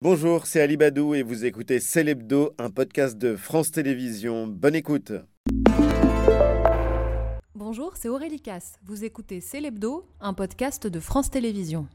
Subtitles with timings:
[0.00, 4.46] Bonjour, c'est Ali Badou et vous écoutez Célébdo, un podcast de France Télévisions.
[4.46, 5.10] Bonne écoute.
[7.56, 8.74] Bonjour, c'est Aurélie Casse.
[8.84, 11.88] Vous écoutez Célébdo, un podcast de France Télévisions.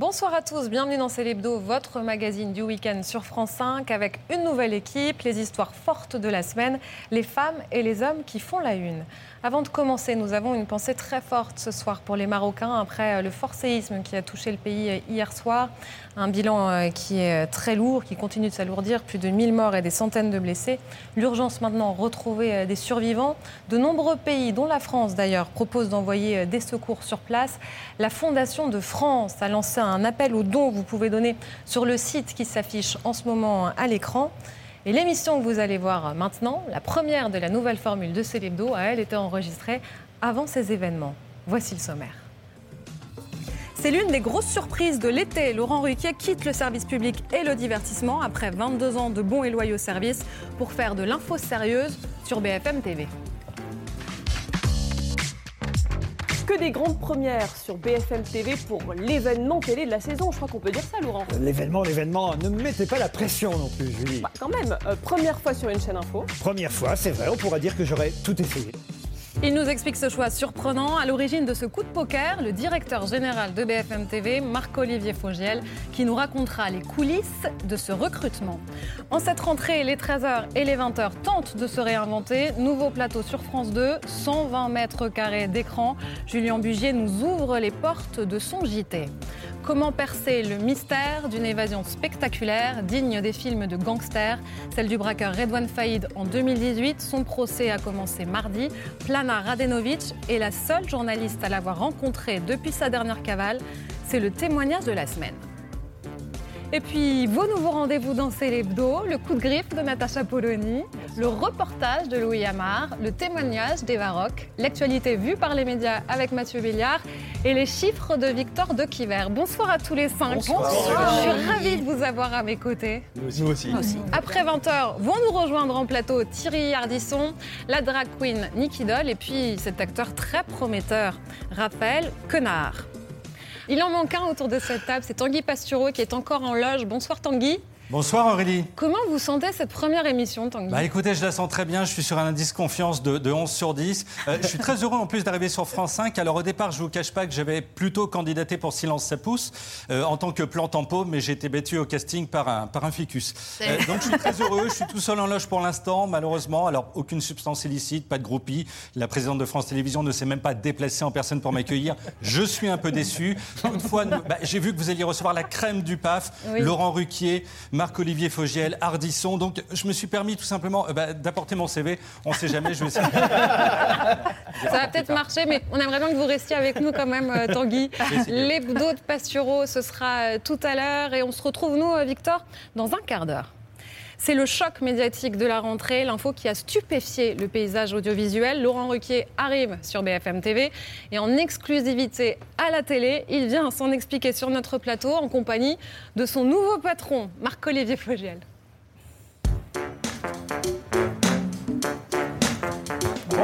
[0.00, 4.44] Bonsoir à tous, bienvenue dans Célébdo, votre magazine du week-end sur France 5 avec une
[4.44, 6.78] nouvelle équipe, les histoires fortes de la semaine,
[7.10, 9.04] les femmes et les hommes qui font la une.
[9.42, 13.22] Avant de commencer, nous avons une pensée très forte ce soir pour les Marocains après
[13.22, 15.68] le fort séisme qui a touché le pays hier soir.
[16.16, 19.76] Un bilan euh, qui est très lourd, qui continue de s'alourdir, plus de 1000 morts
[19.76, 20.78] et des centaines de blessés.
[21.16, 23.36] L'urgence maintenant, retrouver euh, des survivants.
[23.70, 27.58] De nombreux pays, dont la France d'ailleurs, proposent d'envoyer euh, des secours sur place.
[27.98, 31.84] La Fondation de France a lancé un appel aux dons que vous pouvez donner sur
[31.84, 34.30] le site qui s'affiche en ce moment à l'écran.
[34.86, 38.74] Et l'émission que vous allez voir maintenant, la première de la nouvelle formule de Célébdo,
[38.74, 39.80] a elle été enregistrée
[40.22, 41.14] avant ces événements.
[41.46, 42.14] Voici le sommaire.
[43.74, 45.54] C'est l'une des grosses surprises de l'été.
[45.54, 49.50] Laurent Ruquier quitte le service public et le divertissement après 22 ans de bons et
[49.50, 50.24] loyaux services
[50.58, 53.06] pour faire de l'info sérieuse sur BFM TV.
[56.50, 60.32] Que des grandes premières sur BFM TV pour l'événement télé de la saison.
[60.32, 61.24] Je crois qu'on peut dire ça, Laurent.
[61.40, 62.34] L'événement, l'événement.
[62.42, 64.20] Ne me mettez pas la pression non plus, Julie.
[64.20, 66.24] Bah, quand même, euh, première fois sur une chaîne info.
[66.40, 68.72] Première fois, c'est vrai, on pourra dire que j'aurais tout essayé.
[69.42, 70.98] Il nous explique ce choix surprenant.
[70.98, 75.62] À l'origine de ce coup de poker, le directeur général de BFM TV, Marc-Olivier Fogiel,
[75.92, 78.60] qui nous racontera les coulisses de ce recrutement.
[79.10, 82.50] En cette rentrée, les 13h et les 20h tentent de se réinventer.
[82.58, 85.96] Nouveau plateau sur France 2, 120 mètres carrés d'écran.
[86.26, 89.06] Julien Bugier nous ouvre les portes de son JT.
[89.62, 94.38] Comment percer le mystère d'une évasion spectaculaire, digne des films de gangsters?
[94.74, 97.00] Celle du braqueur Redouane Faïd en 2018.
[97.00, 98.68] Son procès a commencé mardi.
[99.38, 103.58] Radenovic est la seule journaliste à l'avoir rencontré depuis sa dernière cavale.
[104.08, 105.34] C'est le témoignage de la semaine.
[106.72, 110.84] Et puis, vos nouveaux rendez-vous dans Célébdo, le coup de griffe de Natacha Polony,
[111.16, 116.30] le reportage de Louis Amar, le témoignage d'Eva Rock, l'actualité vue par les médias avec
[116.30, 117.00] Mathieu Béliard
[117.44, 119.24] et les chiffres de Victor de Kiver.
[119.30, 120.34] Bonsoir à tous les cinq.
[120.36, 120.70] Bonsoir.
[120.70, 123.02] Je suis ravie de vous avoir à mes côtés.
[123.16, 123.74] Nous aussi.
[124.12, 127.34] Après 20h, vont nous rejoindre en plateau Thierry Ardisson,
[127.68, 131.18] la drag queen Nicky Doll et puis cet acteur très prometteur,
[131.50, 132.84] Raphaël Quenard.
[133.72, 136.54] Il en manque un autour de cette table, c'est Tanguy Pastureau qui est encore en
[136.54, 136.86] loge.
[136.86, 137.60] Bonsoir Tanguy.
[137.90, 138.64] Bonsoir Aurélie.
[138.76, 140.70] Comment vous sentez cette première émission, Tanguy?
[140.70, 141.84] Bah écoutez, je la sens très bien.
[141.84, 144.06] Je suis sur un indice confiance de, de 11 sur 10.
[144.28, 146.16] Euh, je suis très heureux en plus d'arriver sur France 5.
[146.20, 149.50] Alors au départ, je vous cache pas que j'avais plutôt candidaté pour Silence ça pousse
[149.90, 152.68] euh, en tant que plante en pot, mais j'ai été battu au casting par un,
[152.68, 153.34] par un ficus.
[153.60, 154.68] Euh, donc je suis très heureux.
[154.68, 156.68] Je suis tout seul en loge pour l'instant, malheureusement.
[156.68, 158.68] Alors aucune substance illicite, pas de groupie.
[158.94, 161.96] La présidente de France Télévisions ne s'est même pas déplacée en personne pour m'accueillir.
[162.22, 163.36] Je suis un peu déçu.
[163.60, 166.60] Toutefois, bah, j'ai vu que vous alliez recevoir la crème du PAF, Oui.
[166.60, 167.44] Laurent Ruquier,
[167.80, 169.38] Marc-Olivier Fogiel, Ardisson.
[169.38, 171.98] Donc, je me suis permis tout simplement euh, bah, d'apporter mon CV.
[172.26, 173.06] On ne sait jamais, je vais essayer.
[173.10, 177.30] Ça va peut-être marcher, mais on aimerait bien que vous restiez avec nous quand même,
[177.30, 177.90] euh, Tanguy.
[178.28, 181.14] L'hebdo de Pastureau, ce sera euh, tout à l'heure.
[181.14, 182.44] Et on se retrouve, nous, euh, Victor,
[182.76, 183.54] dans un quart d'heure.
[184.22, 188.62] C'est le choc médiatique de la rentrée, l'info qui a stupéfié le paysage audiovisuel.
[188.62, 190.70] Laurent Ruquier arrive sur BFM TV
[191.10, 195.78] et en exclusivité à la télé, il vient s'en expliquer sur notre plateau en compagnie
[196.16, 198.40] de son nouveau patron, Marc-Olivier Fogiel.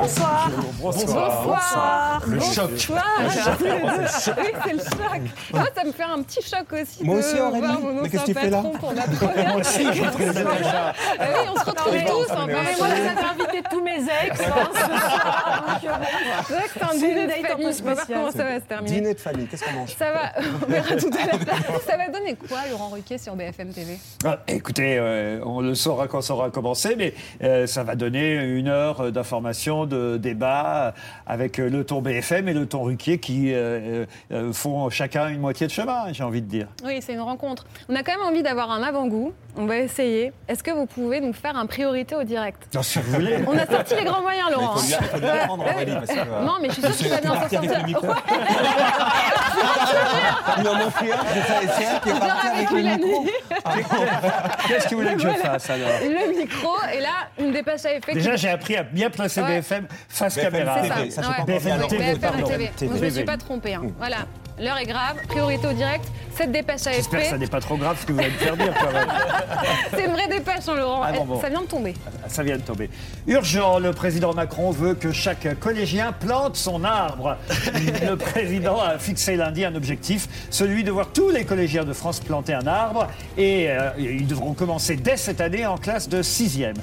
[0.00, 0.50] Bonsoir.
[0.80, 2.22] Bonsoir.
[2.26, 2.70] Le choc.
[2.70, 3.58] Bonsoir.
[3.60, 5.20] Oui, c'est le choc.
[5.52, 7.60] Moi, ça me fait un petit choc aussi Moi de aussi, Aurélie.
[7.66, 10.92] voir mon Mais qu'est-ce que tu fais là patron pour la première Moi aussi, déjà.
[11.18, 12.32] Ah oui, on se retrouve tous.
[12.32, 14.40] hein, moi, j'avais invité tous mes ex.
[14.40, 15.62] hein, ce soir.
[15.66, 16.04] Donc, euh,
[16.46, 17.66] c'est vrai que c'est un dîner de famille.
[17.66, 18.18] Je sais pas spéciale.
[18.18, 18.94] comment ça va se terminer.
[18.96, 19.96] Dîner de famille, qu'est-ce qu'on mange?
[19.96, 20.32] Ça va,
[20.66, 21.80] on verra tout à l'heure.
[21.86, 26.06] Ça va donner quoi, Laurent Ruquier, sur BFM TV Ah, écoutez, euh, on le saura
[26.08, 30.94] quand ça aura commencé, mais euh, ça va donner une heure d'information, de débat
[31.26, 35.66] avec le ton BFM et le ton Ruquier qui euh, euh, font chacun une moitié
[35.66, 36.68] de chemin, j'ai envie de dire.
[36.84, 37.66] Oui, c'est une rencontre.
[37.88, 39.32] On a quand même envie d'avoir un avant-goût.
[39.58, 40.32] On va essayer.
[40.48, 43.38] Est-ce que vous pouvez nous faire un priorité au direct Non, si vous voulez.
[43.46, 44.74] On a sorti les grands moyens, Laurent.
[44.76, 46.82] Il faut lui- il faut lui apprendre, Aurélie, parce que, euh, Non, mais je suis
[46.82, 47.62] sûre qu'il va bien s'en sortir.
[50.58, 53.04] Il en manque un, c'est ça, et c'est qui est partie avec le Mélanie.
[53.04, 53.26] micro.
[54.68, 57.94] Qu'est-ce que vous voulez que je fasse alors Le micro, et là, une dépêche à
[57.94, 58.12] effet.
[58.12, 59.60] Déjà, j'ai appris à bien placer Ouais.
[59.60, 60.78] BFM face caméra.
[60.82, 60.94] C'est ça.
[60.96, 61.34] TV, ça, je ouais.
[61.36, 61.86] comprends BFM bien.
[61.88, 63.74] TV, je ne me suis pas trompée.
[63.74, 63.82] hein.
[63.98, 64.18] Voilà.
[64.58, 65.16] L'heure est grave.
[65.28, 66.04] Priorité au direct.
[66.36, 67.40] Cette dépêche J'espère que ça AFP.
[67.40, 68.74] n'est pas trop grave ce que vous allez me faire dire.
[69.90, 71.00] C'est une vraie dépêche, hein, Laurent.
[71.02, 71.40] Ah bon, bon.
[71.40, 71.94] Ça vient de tomber.
[72.28, 72.90] Ça vient de tomber.
[73.26, 77.38] Urgent, le président Macron veut que chaque collégien plante son arbre.
[78.06, 82.20] Le président a fixé lundi un objectif, celui de voir tous les collégiens de France
[82.20, 83.08] planter un arbre.
[83.38, 86.76] Et euh, ils devront commencer dès cette année en classe de sixième.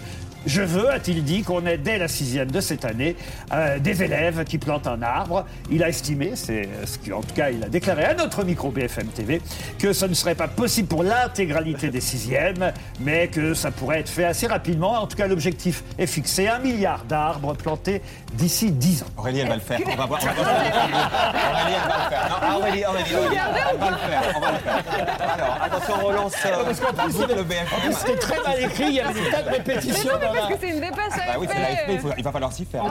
[0.46, 3.16] Je veux, a-t-il dit, qu'on ait dès la sixième de cette année
[3.54, 5.46] euh, des élèves qui plantent un arbre.
[5.72, 9.08] Il a estimé, c'est ce qu'en tout cas il a déclaré à notre micro BFM
[9.08, 9.42] TV,
[9.80, 14.10] que ce ne serait pas possible pour l'intégralité des sixièmes, mais que ça pourrait être
[14.10, 15.02] fait assez rapidement.
[15.02, 18.02] En tout cas, l'objectif est fixé un milliard d'arbres plantés
[18.34, 19.08] d'ici 10 ans.
[19.18, 19.80] Aurélie, elle va le faire.
[19.86, 20.20] On va voir.
[20.24, 20.28] on
[21.54, 22.40] Aurélie, elle va le faire.
[22.42, 23.40] Non, Aurélie, Aurélie, Aurélie,
[23.72, 24.34] elle va le faire.
[24.36, 24.84] On va le faire.
[25.36, 27.94] Alors, attention, on relance euh, Parce qu'en plus, c'était- BFM.
[27.94, 30.10] C'était très mal écrit, il y avait des tas de répétitions.
[30.34, 31.28] Parce que c'est une dépêche AFP.
[31.28, 32.84] Bah oui, c'est l'AFP, il, faut- il va falloir s'y faire.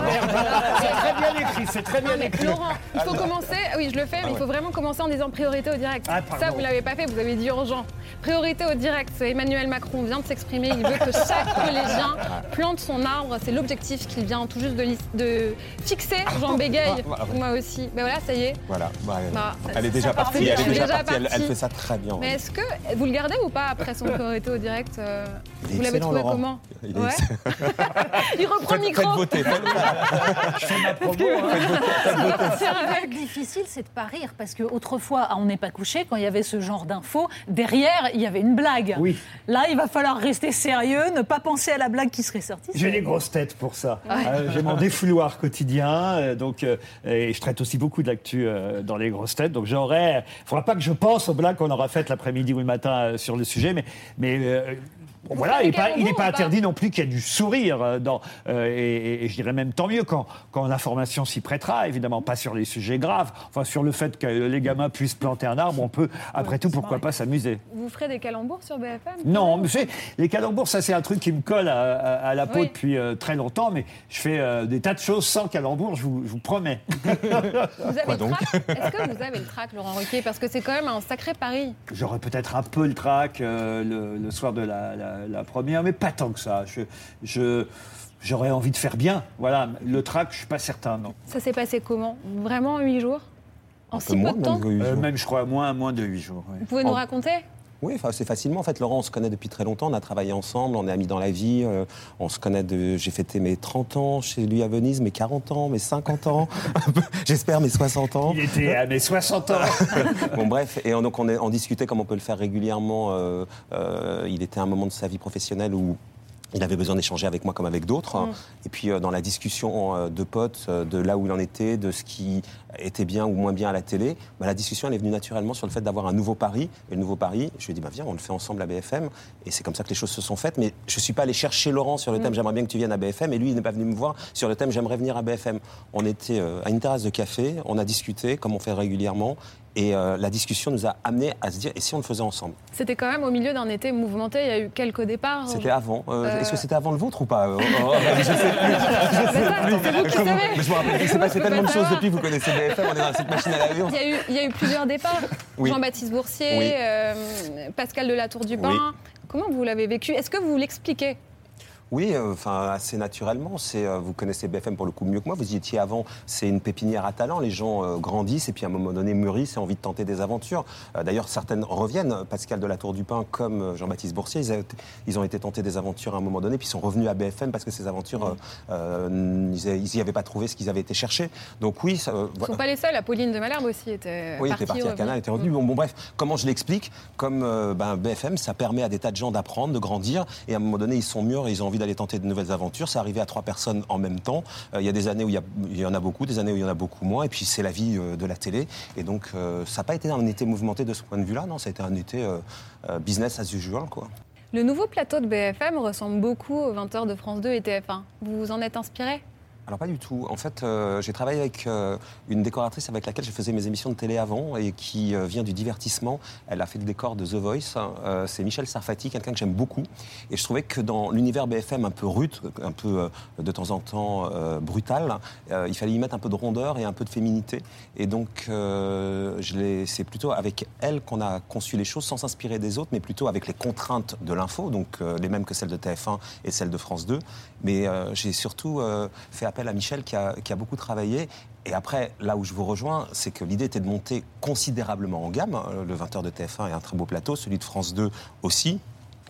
[0.80, 2.44] C'est très bien écrit, c'est très bien Non, mais écrit.
[2.46, 3.56] Laurent, il faut commencer.
[3.72, 6.06] ah Oui, je le fais, mais il faut vraiment commencer en disant priorité au direct.
[6.08, 6.44] Ah, pardon.
[6.44, 7.84] Ça, vous l'avez pas fait, vous avez dit urgent.
[8.22, 9.20] Priorité au direct.
[9.20, 10.68] Emmanuel Macron vient de s'exprimer.
[10.68, 12.16] Il veut que chaque collégien
[12.52, 13.36] plante son arbre.
[13.44, 15.54] C'est l'objectif qu'il vient tout juste de, lis- de
[15.84, 16.24] fixer.
[16.40, 17.04] Jean bégaye.
[17.18, 17.38] Ah, ouais.
[17.38, 17.88] Moi aussi.
[17.94, 18.52] Ben voilà, ça y est.
[18.68, 20.46] Voilà, bah, Bah, elle est déjà part partie.
[20.48, 21.14] Elle est déjà partie.
[21.32, 22.16] Elle, fait ça très bien.
[22.20, 22.60] Mais est-ce que
[22.96, 25.24] vous le gardez ou pas après son priorité au direct euh,
[25.72, 26.32] Il est Vous l'avez trouvé Laurent.
[26.32, 27.08] comment Il est Ouais.
[28.38, 29.02] Il reprend le micro.
[29.02, 29.38] faites voter.
[30.60, 31.24] Je fais ma promo.
[31.28, 32.52] hein.
[32.58, 36.06] Ce qui est difficile, c'est de pas rire, parce qu'autrefois, à on n'est pas couché,
[36.08, 38.96] quand il y avait ce genre d'infos, derrière, il y avait une blague.
[38.98, 39.16] Oui.
[39.48, 42.70] Là, il va falloir rester sérieux, ne pas penser à la blague qui serait sortie.
[42.74, 44.00] J'ai les grosses têtes pour ça.
[44.10, 48.82] Euh, J'ai mon défouloir quotidien, euh, donc euh, et je traite aussi beaucoup d'actu euh,
[48.82, 49.52] dans les grosses têtes.
[49.52, 52.64] Donc j'aurais, faudra pas que je pense aux blagues qu'on aura faites l'après-midi ou le
[52.64, 53.84] matin euh, sur le sujet, mais
[54.18, 54.74] mais euh,
[55.28, 57.98] bon, voilà, il n'est pas, il interdit non plus qu'il y ait du sourire euh,
[57.98, 62.22] dans, euh, et, et je dirais même tant mieux quand, quand l'information s'y prêtera, évidemment
[62.22, 65.58] pas sur les sujets graves, enfin sur le fait que les gamins puissent planter un
[65.58, 67.58] arbre, on peut après tout pourquoi pas s'amuser.
[67.74, 69.88] Vous ferez des calembours sur BFM Non, mais c'est-
[70.18, 72.66] les calembours, ça c'est un truc qui me colle à, à- à la peau Oui.
[72.68, 76.02] depuis euh, très longtemps, mais je fais euh, des tas de choses sans calembours, je
[76.02, 76.80] vous, je vous promets.
[77.12, 80.22] Vous avez Quoi le donc trac Est-ce que vous avez le trac, Laurent Ruquier?
[80.22, 81.74] Parce que c'est quand même un sacré pari.
[81.92, 85.82] J'aurais peut-être un peu le trac euh, le, le soir de la, la- la première,
[85.82, 86.64] mais pas tant que ça.
[86.66, 86.82] Je,
[87.22, 87.66] je-
[88.20, 89.24] j'aurais envie de faire bien.
[89.38, 91.14] Voilà, le trac, je suis pas certain, non.
[91.26, 92.16] Ça s'est passé comment?
[92.42, 93.20] Vraiment en huit jours?
[93.90, 94.58] En Un si peu peu moins, de temps?
[94.58, 96.44] même, Euh, même, je crois, moins, moins de 8 jours.
[96.60, 97.44] Vous pouvez nous raconter?
[97.82, 98.60] Oui, c'est facilement.
[98.60, 99.88] En fait, Laurent, on se connaît depuis très longtemps.
[99.90, 101.62] On a travaillé ensemble, on est amis dans la vie.
[101.64, 101.84] euh,
[102.20, 102.96] on se connaît de.
[102.96, 106.48] J'ai fêté mes 30 ans chez lui à Venise, mes 40 ans, mes 50 ans.
[107.26, 108.32] J'espère mes 60 ans.
[108.36, 109.54] Il était à mes 60 ans.
[110.36, 113.08] Bon, bref, et on, donc on, est, on discutait comme on peut le faire régulièrement.
[113.12, 115.96] euh, euh, il était à un moment de sa vie professionnelle où
[116.54, 118.28] il avait besoin d'échanger avec moi comme avec d'autres.
[118.64, 121.38] Et puis euh, dans la discussion euh, de potes, euh, de là où il en
[121.38, 122.42] était, de ce qui
[122.78, 125.54] était bien ou moins bien à la télé, bah, la discussion elle est venue naturellement
[125.54, 126.68] sur le fait d'avoir un nouveau pari.
[126.90, 128.66] Et le nouveau pari, je lui ai dit, bah, viens, on le fait ensemble à
[128.66, 129.08] BFM.
[129.46, 130.58] Et c'est comme ça que les choses se sont faites.
[130.58, 132.78] Mais je ne suis pas allé chercher Laurent sur le thème j'aimerais bien que tu
[132.78, 133.32] viennes à BFM.
[133.32, 135.58] Et lui, il n'est pas venu me voir sur le thème j'aimerais venir à BFM.
[135.92, 139.36] On était à une terrasse de café, on a discuté comme on fait régulièrement.
[139.74, 142.20] Et euh, la discussion nous a amené à se dire, et si on le faisait
[142.22, 142.52] ensemble?
[142.72, 144.40] C'était quand même au milieu d'un été mouvementé.
[144.42, 145.48] Il y a eu quelques départs.
[145.48, 146.04] C'était avant.
[146.08, 147.48] Euh, Euh, Est-ce que c'était avant le vôtre ou pas?
[147.48, 150.10] Euh, oh, oh, je sais plus.
[150.10, 150.30] Qui savez.
[150.56, 152.86] Mais je me rappelle, il s'est passé Je tellement de choses depuis, vous connaissez BFM,
[152.90, 153.82] on est dans cette machine à laver.
[153.82, 155.20] on- Il y, a eu, il y a eu plusieurs départs.
[155.58, 155.70] Oui.
[155.70, 157.72] Jean-Baptiste Boursier, Oui.
[157.76, 158.70] Pascal de la Tour du Pin.
[158.70, 158.76] Oui.
[159.28, 160.12] Comment vous l'avez vécu?
[160.12, 161.16] Est-ce que vous l'expliquez?
[161.92, 163.58] Oui, euh, enfin assez naturellement.
[163.58, 165.36] C'est, euh, vous connaissez BFM pour le coup mieux que moi.
[165.38, 166.04] Vous y étiez avant.
[166.26, 167.38] C'est une pépinière à talent.
[167.38, 169.80] Les gens euh, grandissent et puis à un moment donné mûrissent et ont envie de
[169.80, 170.64] tenter des aventures.
[171.04, 172.24] D'ailleurs, certaines reviennent.
[172.30, 174.56] Pascal de la Tour du Pin comme Jean-Baptiste Boursier, ils, a-
[175.06, 177.14] ils ont été tentés des aventures à un moment donné puis ils sont revenus à
[177.14, 178.36] BFM parce que ces aventures,
[178.70, 181.28] ils n'y avaient pas trouvé ce qu'ils avaient été chercher.
[181.60, 182.96] Donc oui, ça, Ils ne sont pas les seuls.
[182.96, 184.64] Apolline de Malherbe aussi était Oui, partie.
[184.64, 184.96] était parti à revenue.
[184.98, 185.50] Canal, était revenu.
[185.50, 186.90] Bon, bon, bref, comment je l'explique?
[187.18, 190.54] Comme euh, ben, BFM, ça permet à des tas de gens d'apprendre, de grandir, et
[190.54, 192.52] à un moment donné, ils sont mûrs et ils ont envie d'aller tenter de nouvelles
[192.52, 192.88] aventures.
[192.88, 194.44] C'est arrivé à trois personnes en même temps.
[194.74, 196.56] Euh, il y a des années où il y, en a beaucoup, des années où
[196.56, 198.66] il y en a beaucoup moins, et puis c'est la vie euh, de la télé.
[198.96, 201.46] Et donc, euh, ça n'a pas été un été mouvementé de ce point de vue-là,
[201.46, 202.26] non, ça a été un été
[203.00, 204.08] business as usual, quoi.
[204.52, 208.02] Le nouveau plateau de BFM ressemble beaucoup aux 20h de France 2 et TF1.
[208.20, 209.22] Vous vous en êtes inspiré?
[209.68, 210.26] Alors pas du tout.
[210.28, 211.96] En fait, euh, j'ai travaillé avec euh,
[212.28, 215.44] une décoratrice avec laquelle je faisais mes émissions de télé avant et qui euh, vient
[215.44, 216.18] du divertissement.
[216.48, 217.76] Elle a fait le décor de The Voice.
[218.04, 219.84] Euh, c'est Michel Sarfati, quelqu'un que j'aime beaucoup.
[220.32, 223.78] Et je trouvais que dans l'univers BFM un peu rude, un peu de temps en
[223.78, 225.18] temps brutal,
[225.50, 227.62] il fallait y mettre un peu de rondeur et un peu de féminité.
[227.96, 232.90] Et donc, c'est plutôt avec elle qu'on a conçu les choses sans s'inspirer des autres,
[232.92, 236.50] mais plutôt avec les contraintes de l'info, donc les mêmes que celles de TF1 et
[236.50, 237.18] celles de France 2.
[237.64, 238.80] Mais j'ai surtout
[239.30, 241.28] fait appel à Michel qui a, beaucoup travaillé.
[241.66, 245.30] Et après, là où je vous rejoins, c'est que l'idée était de monter considérablement en
[245.30, 245.54] gamme.
[245.54, 248.10] Euh, Le 20h de TF1 est un très beau plateau, celui de France 2
[248.42, 248.80] aussi.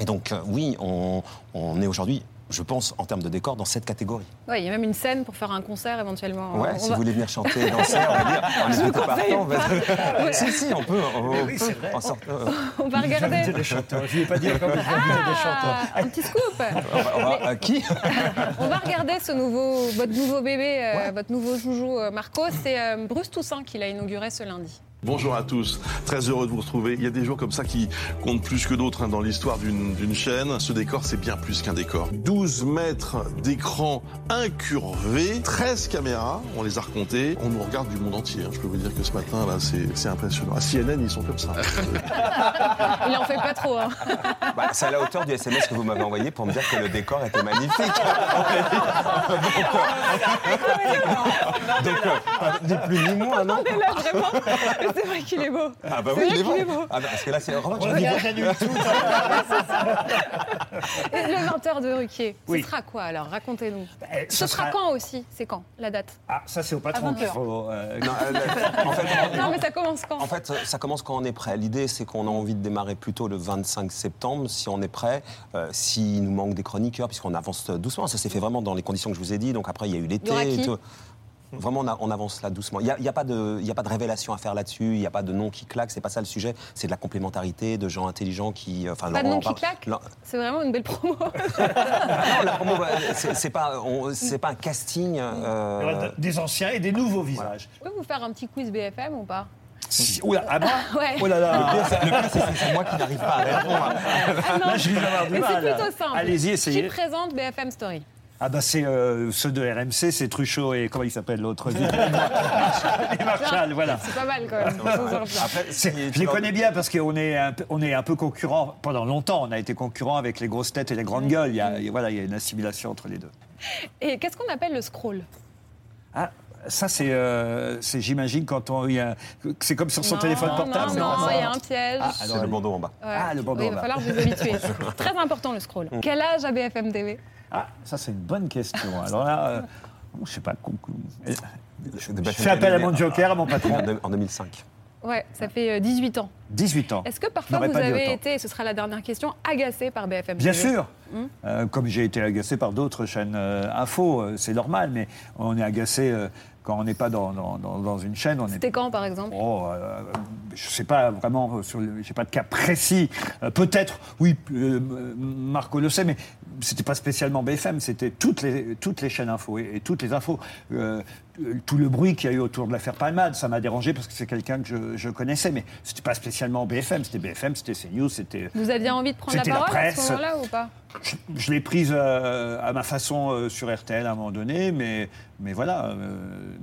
[0.00, 2.22] Et donc, euh, oui, on est aujourd'hui,
[2.52, 4.24] je pense, en termes de décor, dans cette catégorie.
[4.48, 6.54] Ouais, il y a même une scène pour faire un concert éventuellement.
[6.60, 8.82] Ouais, On si va- vous voulez venir chanter et danser, on va dire, on est
[8.82, 9.44] plutôt partant.
[9.44, 10.34] vas-y.
[10.34, 11.00] si, si, on peut.
[11.16, 11.92] On, on Oui, peut c'est vrai.
[11.94, 12.46] en sorte- euh,
[12.78, 13.28] on va regarder.
[13.36, 14.02] J'invitais des chanteurs.
[14.06, 15.76] Je ne vais pas dire comment j'invitais des chanteurs.
[15.94, 16.42] Ah, un petit scoop.
[16.60, 16.62] on
[17.02, 17.84] va- on va- euh, qui
[18.58, 22.42] On va regarder ce nouveau, votre nouveau bébé, euh, votre nouveau joujou euh, Marco.
[22.62, 24.80] C'est euh, Bruce Toussaint qui l'a inauguré ce lundi.
[25.04, 26.94] Bonjour à tous, très heureux de vous retrouver.
[26.96, 27.88] Il y a des jours comme ça qui
[28.22, 30.60] comptent plus que d'autres hein, dans l'histoire d'une d'une chaîne.
[30.60, 32.08] Ce décor, c'est bien plus qu'un décor.
[32.12, 37.36] 12 mètres d'écran incurvé, 13 caméras, on les a recomptées.
[37.42, 38.44] On nous regarde du monde entier.
[38.44, 38.50] hein.
[38.52, 40.54] Je peux vous dire que ce matin, là, c'est c'est impressionnant.
[40.54, 41.48] À CNN, ils sont comme ça.
[43.08, 43.78] Il en fait pas trop.
[43.78, 43.88] hein.
[44.56, 46.76] Bah, C'est à la hauteur du SMS que vous m'avez envoyé pour me dire que
[46.76, 47.72] le décor était magnifique.
[47.76, 49.46] Donc,
[51.84, 54.30] donc, euh, ni plus ni moins, non Et là, vraiment,
[54.94, 55.70] c'est vrai qu'il est beau.
[55.84, 56.54] Ah bah oui, il est beau.
[56.56, 56.82] est beau.
[56.90, 57.52] Ah bah, parce que là, c'est...
[57.52, 58.64] je- dirait j'annule tout.
[61.12, 62.62] Et le 20h de Ruquier, Oui.
[62.62, 63.26] ce sera quoi alors?
[63.26, 63.86] Racontez-nous.
[64.12, 66.12] Eh, Ce sera sera- quand aussi C'est quand la date?
[66.28, 67.68] Ah, ça, c'est au patron qu'il 20 faut.
[67.70, 68.32] euh, Non, euh,
[68.86, 70.20] en fait, Non, mais ça commence quand?
[70.20, 71.56] En fait, ça commence quand on est prêt.
[71.56, 75.22] L'idée, c'est qu'on a envie de démarrer plutôt le 25 septembre, si on est prêt.
[75.54, 78.82] Euh, S'il nous manque des chroniqueurs, puisqu'on avance doucement, ça s'est fait vraiment dans les
[78.82, 79.52] conditions que je vous ai dit.
[79.52, 80.30] Donc après, il y a eu l'été.
[80.30, 80.78] qui et tout.
[81.52, 82.80] Vraiment, on, a- on avance là doucement.
[82.80, 84.54] Il n'y a, y a pas de il y a pas de révélation à faire
[84.54, 84.94] là-dessus.
[84.94, 85.90] Il n'y a pas de nom qui claque.
[85.90, 86.54] C'est pas ça le sujet.
[86.74, 88.88] C'est de la complémentarité, de gens intelligents qui.
[88.88, 89.86] euh, Enfin, Pas de nom qui claque
[90.22, 91.16] C'est vraiment une belle promo.
[91.58, 92.86] Non, la promo, euh,
[93.34, 95.14] c'est pas, on- pas un casting.
[95.14, 97.68] il y euh, aura Des anciens et des nouveaux visages.
[97.74, 99.46] Je peux vous faire un petit quiz BFM ou pas?
[99.88, 101.16] Si- Oula, à moi Ouais.
[101.20, 103.92] Oh là là Le pire, c'est que c'est moi qui n'arrive pas à répondre.
[103.94, 105.74] Ah Là, je vais avoir du mais c'est mal.
[105.76, 106.16] plutôt simple.
[106.16, 106.82] Allez-y, Qui essayez.
[106.88, 108.02] présente BFM Story?
[108.44, 113.24] Ah bah c'est euh, ceux de RMC, c'est Truchot et comment il s'appelle l'autre Et
[113.24, 113.98] Marshall, voilà.
[114.02, 114.80] C'est pas mal quand même.
[114.84, 118.74] Après, Je les connais bien parce qu'on est, un peu- on est un peu concurrents.
[118.82, 121.50] Pendant longtemps, on a été concurrents avec les grosses têtes et les grandes gueules.
[121.50, 123.30] Il y a, voilà, il y a une assimilation entre les deux.
[124.00, 125.22] Et qu'est-ce qu'on appelle le scroll?
[126.12, 126.30] Ah,
[126.66, 128.88] ça, c'est, euh, c'est, j'imagine, quand on.
[128.88, 129.14] il y a-
[129.60, 130.92] c'est comme sur son Non, téléphone portable.
[130.98, 132.00] Non, non, il y a un piège.
[132.02, 132.90] Ah, C'est le bandeau en bas.
[133.04, 133.08] Ouais.
[133.08, 133.88] Ah, le bandeau Oui, en il va bas.
[133.88, 134.52] falloir vous habituer.
[134.96, 135.88] Très important le scroll.
[136.02, 137.20] Quel âge a BFM TV
[137.52, 139.02] Ah, ça, c'est une bonne question.
[139.06, 139.60] Alors là, euh,
[140.24, 140.54] je sais pas.
[141.26, 141.32] Je
[141.98, 143.74] Je fais appel à mon joker, à mon patron.
[143.76, 144.64] En deux- En 2005.
[145.04, 146.30] Ouais, ça fait euh, 18 ans.
[146.50, 147.02] 18 ans.
[147.04, 150.38] Est-ce que parfois vous avez été, et ce sera la dernière question, agacé par BFM
[150.38, 150.86] Bien TV sûr.
[151.12, 151.24] Hmm.
[151.44, 155.58] Euh, comme j'ai été agacé par d'autres chaînes euh, info, euh, c'est normal, mais on
[155.58, 156.28] est agacé euh,
[156.62, 158.40] quand on n'est pas dans, dans- dans- une chaîne.
[158.40, 160.02] On est C'était quand par exemple Oh, euh,
[160.54, 163.10] je ne sais pas vraiment, le- j'ai pas de cas précis.
[163.42, 164.80] Euh, Peut-être, oui, euh,
[165.16, 166.16] Marco le sait, mais
[166.60, 170.12] c'était pas spécialement BFM, c'était toutes les, toutes les chaînes info et, et toutes les
[170.12, 170.38] infos.
[171.40, 173.94] Euh, tout le bruit qu'il y a eu autour de l'affaire Palmade, ça m'a dérangé
[173.94, 177.56] parce que c'est quelqu'un que je, je connaissais, mais c'était pas spécialement BFM, c'était BFM,
[177.56, 178.50] c'était CNews, c'était.
[178.54, 180.68] Vous aviez envie de prendre la parole à ce moment-là ou pas?
[181.02, 184.72] Je, je l'ai prise euh, à ma façon euh, sur RTL à un moment donné,
[184.72, 185.08] mais,
[185.40, 185.86] mais voilà.
[185.86, 185.94] euh,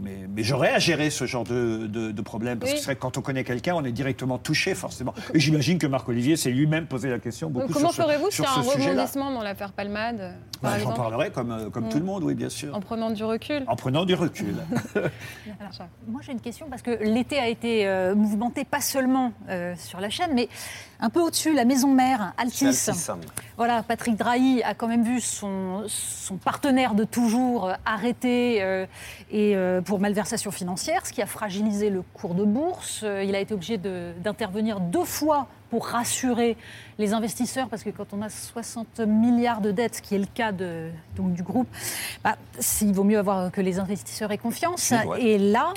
[0.04, 2.60] mais mais j'aurais à gérer ce genre de, de, de problème.
[2.60, 2.76] Parce Oui.
[2.76, 5.16] que c'est vrai que quand on connaît quelqu'un, on est directement touché, forcément.
[5.34, 8.48] Et j'imagine que Marc-Olivier s'est lui-même posé la question beaucoup Donc, Comment ferez-vous s'il y
[8.48, 11.90] a un rebondissement dans l'affaire Palmade, par Bah, J'en parlerai comme, comme Mm.
[11.90, 12.76] tout le monde, oui, bien sûr.
[12.76, 14.58] En prenant du recul En prenant du recul.
[16.08, 20.00] Moi, j'ai une question parce que l'été a été euh, mouvementé pas seulement euh, sur
[20.00, 20.50] la chaîne, mais
[21.00, 22.66] un peu au-dessus, la maison mère, Altis.
[22.90, 22.94] Hein.
[23.58, 28.86] Voilà, Patrick Drahi a quand même vu son, son partenaire de toujours euh, arrêté euh,
[29.32, 33.04] et, pour malversation financière, ce qui a fragilisé le cours de bourse.
[33.24, 36.58] Il a été obligé de- d'intervenir deux fois pour rassurer
[36.98, 40.26] les investisseurs, parce que quand on a 60 milliards de dettes, ce qui est le
[40.26, 41.68] cas de, donc, du groupe,
[42.24, 42.38] bah,
[42.82, 44.92] il vaut mieux avoir que les investisseurs aient confiance.
[44.92, 45.24] Oui, ouais.
[45.24, 45.74] Et là,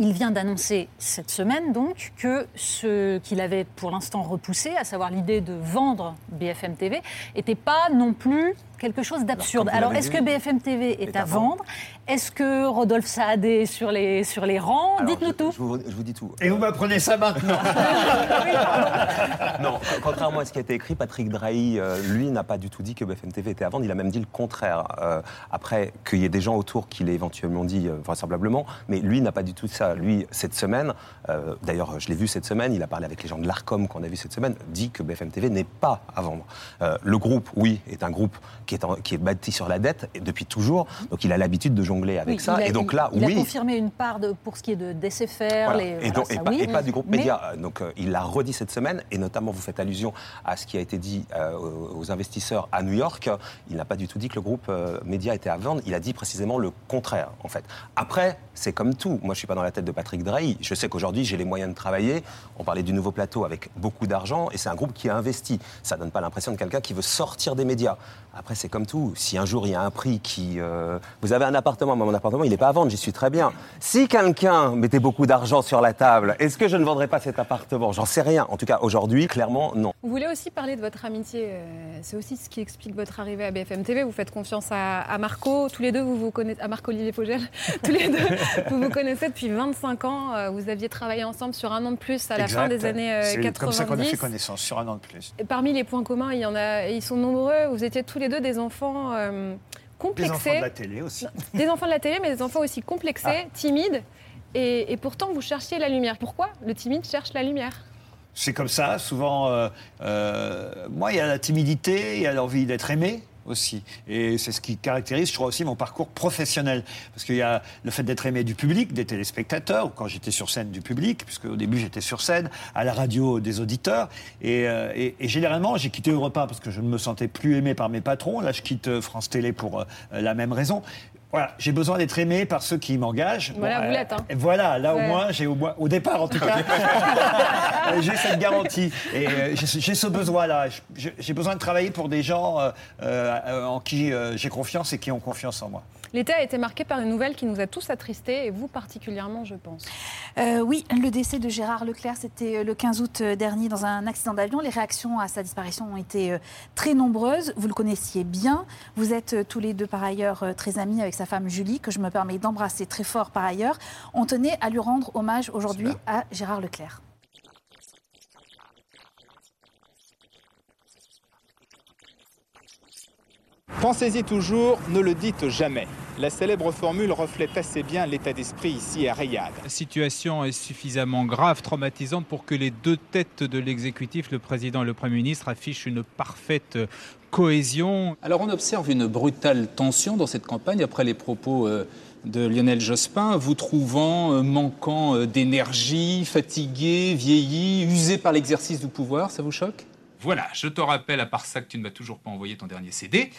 [0.00, 5.10] il vient d'annoncer cette semaine donc que ce qu'il avait pour l'instant repoussé, à savoir
[5.10, 7.02] l'idée de vendre BFM TV,
[7.36, 9.68] n'était pas non plus quelque chose d'absurde.
[9.72, 11.64] Alors, est-ce que BFM TV est, à vendre
[12.08, 15.52] Est-ce que Rodolphe Saadé est sur les, sur les rangs Dites-nous tout.
[15.52, 16.34] Je vous, je vous dis tout.
[16.40, 17.58] Et vous m'apprenez ça maintenant
[19.62, 22.70] Non, contrairement à ce qui a été écrit, Patrick Drahi, euh, lui, n'a pas du
[22.70, 23.84] tout dit que BFM TV était à vendre.
[23.84, 24.84] Il a même dit le contraire.
[25.02, 25.20] Euh,
[25.50, 29.20] après, qu'il y ait des gens autour qui l'aient éventuellement dit, euh, vraisemblablement, mais lui
[29.20, 29.94] n'a pas du tout ça.
[29.94, 30.94] Lui, cette semaine,
[31.28, 33.88] euh, d'ailleurs, je l'ai vu cette semaine, il a parlé avec les gens de l'ARCOM
[33.88, 36.44] qu'on a vu cette semaine, dit que BFM TV n'est pas à vendre.
[36.82, 38.36] Euh, le groupe, oui, est un groupe
[38.70, 41.38] qui est, en- qui est bâti sur la dette et depuis toujours, donc il a
[41.38, 42.54] l'habitude de jongler avec Oui, ça.
[42.58, 43.32] il a- et donc là, il oui.
[43.34, 45.64] a confirmé une part de, pour ce qui est de DSFR.
[45.64, 45.76] Voilà.
[45.76, 46.60] les- et, donc- et ça, pas, oui.
[46.62, 47.40] et pas du groupe Mais- média.
[47.58, 50.12] Donc euh, il l'a redit cette semaine, et notamment vous faites allusion
[50.44, 53.28] à ce qui a été dit euh, aux investisseurs à New York.
[53.70, 55.80] Il n'a pas du tout dit que le groupe euh, Média était à vendre.
[55.86, 57.64] Il a dit précisément le contraire, en fait.
[57.96, 59.18] Après, c'est comme tout.
[59.24, 60.56] Moi, je suis pas dans la tête de Patrick Drahi.
[60.60, 62.22] Je sais qu'aujourd'hui, j'ai les moyens de travailler.
[62.58, 65.58] On parlait du nouveau plateau avec beaucoup d'argent, et c'est un groupe qui a investi.
[65.82, 67.96] Ça donne pas l'impression de quelqu'un qui veut sortir des médias.
[68.36, 69.12] Après, c'est comme tout.
[69.16, 72.06] Si un jour il y a un prix qui, euh, vous avez un appartement, moi,
[72.06, 72.90] mon appartement, il n'est pas à vendre.
[72.90, 73.52] J'y suis très bien.
[73.80, 77.38] Si quelqu'un mettait beaucoup d'argent sur la table, est-ce que je ne vendrais pas cet
[77.38, 77.92] appartement?
[77.92, 78.46] J'en sais rien.
[78.48, 79.92] En tout cas, aujourd'hui, clairement, non.
[80.02, 81.48] Vous voulez aussi parler de votre amitié.
[81.50, 84.04] euh, C'est aussi ce qui explique votre arrivée à BFM TV.
[84.04, 85.68] Vous faites confiance à, à Marco.
[85.68, 86.60] Tous les deux, vous vous connaissez.
[86.60, 87.40] À Marc-Olivier Fogel.
[87.82, 88.18] Tous les deux,
[88.70, 90.34] vous vous connaissez depuis 25 ans.
[90.36, 93.12] Euh, Vous aviez travaillé ensemble sur un an de plus à la fin des années
[93.12, 93.58] euh, C'est 90.
[93.58, 95.34] comme ça qu'on a fait connaissance, sur un an de plus.
[95.38, 97.66] Et Parmi les points communs, il y en a, ils sont nombreux.
[97.72, 99.58] Vous étiez tous les deux des enfants euh, Des
[99.98, 100.32] complexés.
[100.32, 101.26] enfants de la télé aussi.
[101.54, 104.02] Des enfants de la télé, mais des enfants aussi complexés, timides.
[104.54, 106.16] Et, et pourtant, vous cherchiez la lumière.
[106.18, 107.84] Pourquoi le timide cherche la lumière?
[108.34, 109.48] C'est comme ça, souvent.
[109.48, 109.68] euh,
[110.02, 113.22] euh, moi, il y a la timidité, il y a l'envie d'être aimé
[114.08, 116.84] Et c'est ce qui caractérise, je crois, aussi mon parcours professionnel.
[117.14, 120.30] Parce qu'il y a le fait d'être aimé du public, des téléspectateurs, ou quand j'étais
[120.30, 124.08] sur scène du public, puisque au début j'étais sur scène, à la radio des auditeurs.
[124.42, 127.56] Et, euh, et- et généralement, j'ai quitté Europa parce que je ne me sentais plus
[127.56, 128.40] aimé par mes patrons.
[128.40, 130.82] Là, je quitte euh, France Télé pour euh, la même raison.
[131.32, 133.52] Voilà, j'ai besoin d'être aimé par ceux qui m'engagent.
[133.56, 134.16] Voilà, Bon, vous l'êtes, hein.
[134.28, 135.04] et Voilà, là Ouais.
[135.04, 136.56] au moins, j'ai au, moins- au départ en tout cas,
[138.00, 138.92] j'ai cette garantie.
[139.14, 140.66] Et euh, j'ai ce besoin-là.
[140.96, 142.70] J'ai besoin de travailler pour des gens euh,
[143.02, 145.82] euh, en qui euh, j'ai confiance et qui ont confiance en moi.
[146.12, 149.44] L'été a été marqué par une nouvelle qui nous a tous attristés, et vous particulièrement,
[149.44, 149.84] je pense.
[150.38, 153.84] Euh, oui, le décès de Gérard Leclerc, c'était euh, le 15 août euh, dernier dans
[153.84, 154.60] un accident d'avion.
[154.60, 156.36] Les réactions à sa disparition ont été
[156.74, 157.52] très nombreuses.
[157.56, 158.64] Vous le connaissiez bien.
[158.96, 162.00] Vous êtes tous les deux par ailleurs très amis avec sa femme Julie, que je
[162.00, 163.78] me permets d'embrasser très fort par ailleurs.
[164.14, 167.02] On tenait à lui rendre hommage aujourd'hui à Gérard Leclerc.
[173.78, 175.86] Pensez-y toujours, ne le dites jamais.
[176.18, 179.52] La célèbre formule reflète assez bien l'état d'esprit ici à Riyad.
[179.62, 184.82] La situation est suffisamment grave, traumatisante pour que les deux têtes de l'exécutif, le président
[184.82, 186.76] et le Premier ministre, affichent une parfaite
[187.30, 188.18] cohésion.
[188.20, 191.88] Alors on observe une brutale tension dans cette campagne après les propos euh,
[192.26, 198.88] de Lionel Jospin, vous trouvant euh, manquant euh, d'énergie, fatigué, vieilli, usé par l'exercice du
[198.88, 199.86] pouvoir, ça vous choque?
[200.20, 202.66] Voilà, je te rappelle, à part ça, que tu ne m'as toujours pas envoyé ton
[202.66, 203.30] dernier CD.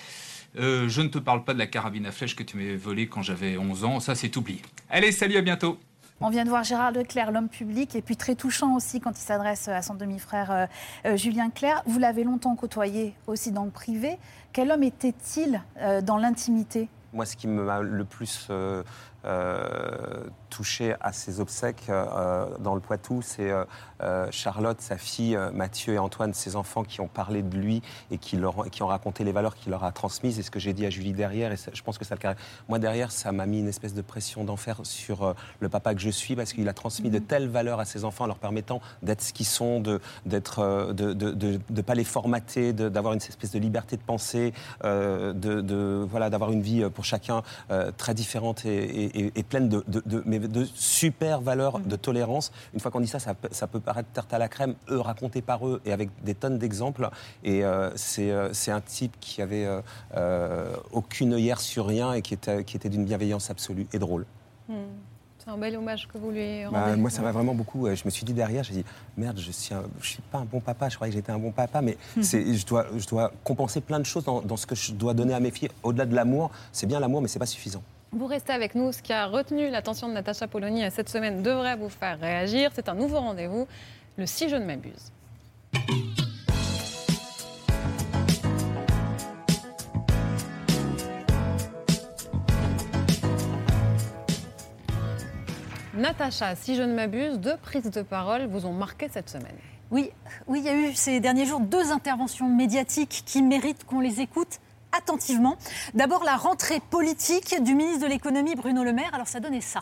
[0.60, 3.08] Euh, je ne te parle pas de la carabine à flèche que tu m'avais volée
[3.08, 4.62] quand j'avais 11 ans, ça c'est oublié.
[4.90, 5.78] Allez, salut, à bientôt
[6.20, 9.24] On vient de voir Gérard Leclerc, l'homme public, et puis très touchant aussi quand il
[9.24, 10.66] s'adresse à son demi-frère euh,
[11.06, 11.84] euh, Julien Clerc.
[11.86, 14.18] Vous l'avez longtemps côtoyé aussi dans le privé.
[14.54, 16.90] Quel homme était-il euh, dans l'intimité?
[17.14, 18.84] Moi, ce qui m'a le plus euh,
[19.26, 23.64] euh, touché à ses obsèques euh, dans le Poitou, c'est euh,
[24.04, 27.82] euh, Charlotte, sa fille, euh, Mathieu et Antoine, ses enfants qui ont parlé de lui
[28.12, 30.38] et qui, leur, qui ont raconté les valeurs qu'il leur a transmises.
[30.40, 32.36] Et ce que j'ai dit à Julie derrière, et ça- je pense que ça le
[32.70, 36.02] Moi, derrière, ça m'a mis une espèce de pression d'enfer sur euh, le papa que
[36.02, 39.22] je suis parce qu'il a transmis de telles valeurs à ses enfants, leur permettant d'être
[39.22, 43.20] ce qu'ils sont, de d'être, euh, de, de, de- de pas les formater, d'avoir une
[43.22, 45.62] espèce de liberté de penser, euh, de,
[46.10, 49.70] voilà, d'avoir une vie euh, pour chacun euh, très différente et, et- et- et pleine
[50.06, 52.52] de- mais de super valeurs de tolérance.
[52.74, 55.00] Une fois qu'on dit ça, ça, peut- ça peut paraître tarte à la crème, eux
[55.00, 57.10] racontés par eux et avec des tonnes d'exemples.
[57.44, 59.82] Et euh, c'est euh, un type qui avait euh,
[60.16, 64.26] euh, aucune œillère sur rien et qui était, qui était d'une bienveillance absolue et drôle.
[64.70, 64.76] Hmm.
[65.44, 66.98] C'est un bel hommage que vous lui Bah, rendez.
[67.02, 67.88] moi, ça m'a vraiment beaucoup.
[67.88, 68.86] Je me suis dit derrière, j'ai dit
[69.18, 70.88] merde, je suis, un- je suis pas un bon papa.
[70.88, 73.98] Je croyais que j'étais un bon papa, mais c'est, je dois, je dois compenser plein
[74.00, 75.70] de choses dans, dans ce que je dois donner à mes filles.
[75.82, 77.82] Au-delà de l'amour, c'est bien l'amour, mais c'est pas suffisant.
[78.14, 78.92] Vous restez avec nous.
[78.92, 82.72] Ce qui a retenu l'attention de Natacha Polony cette semaine devrait vous faire réagir.
[82.76, 83.68] C'est un nouveau rendez-vous,
[84.18, 85.14] le Si je ne m'abuse.
[95.94, 99.56] Natacha, si je ne m'abuse, deux prises de parole vous ont marqué cette semaine.
[99.90, 100.10] Oui,
[100.48, 104.20] oui, il y a eu ces derniers jours deux interventions médiatiques qui méritent qu'on les
[104.20, 104.60] écoute
[104.98, 105.58] attentivement.
[105.94, 109.14] D'abord, la rentrée politique du ministre de l'économie Bruno Le Maire.
[109.14, 109.82] Alors, ça donnait ça.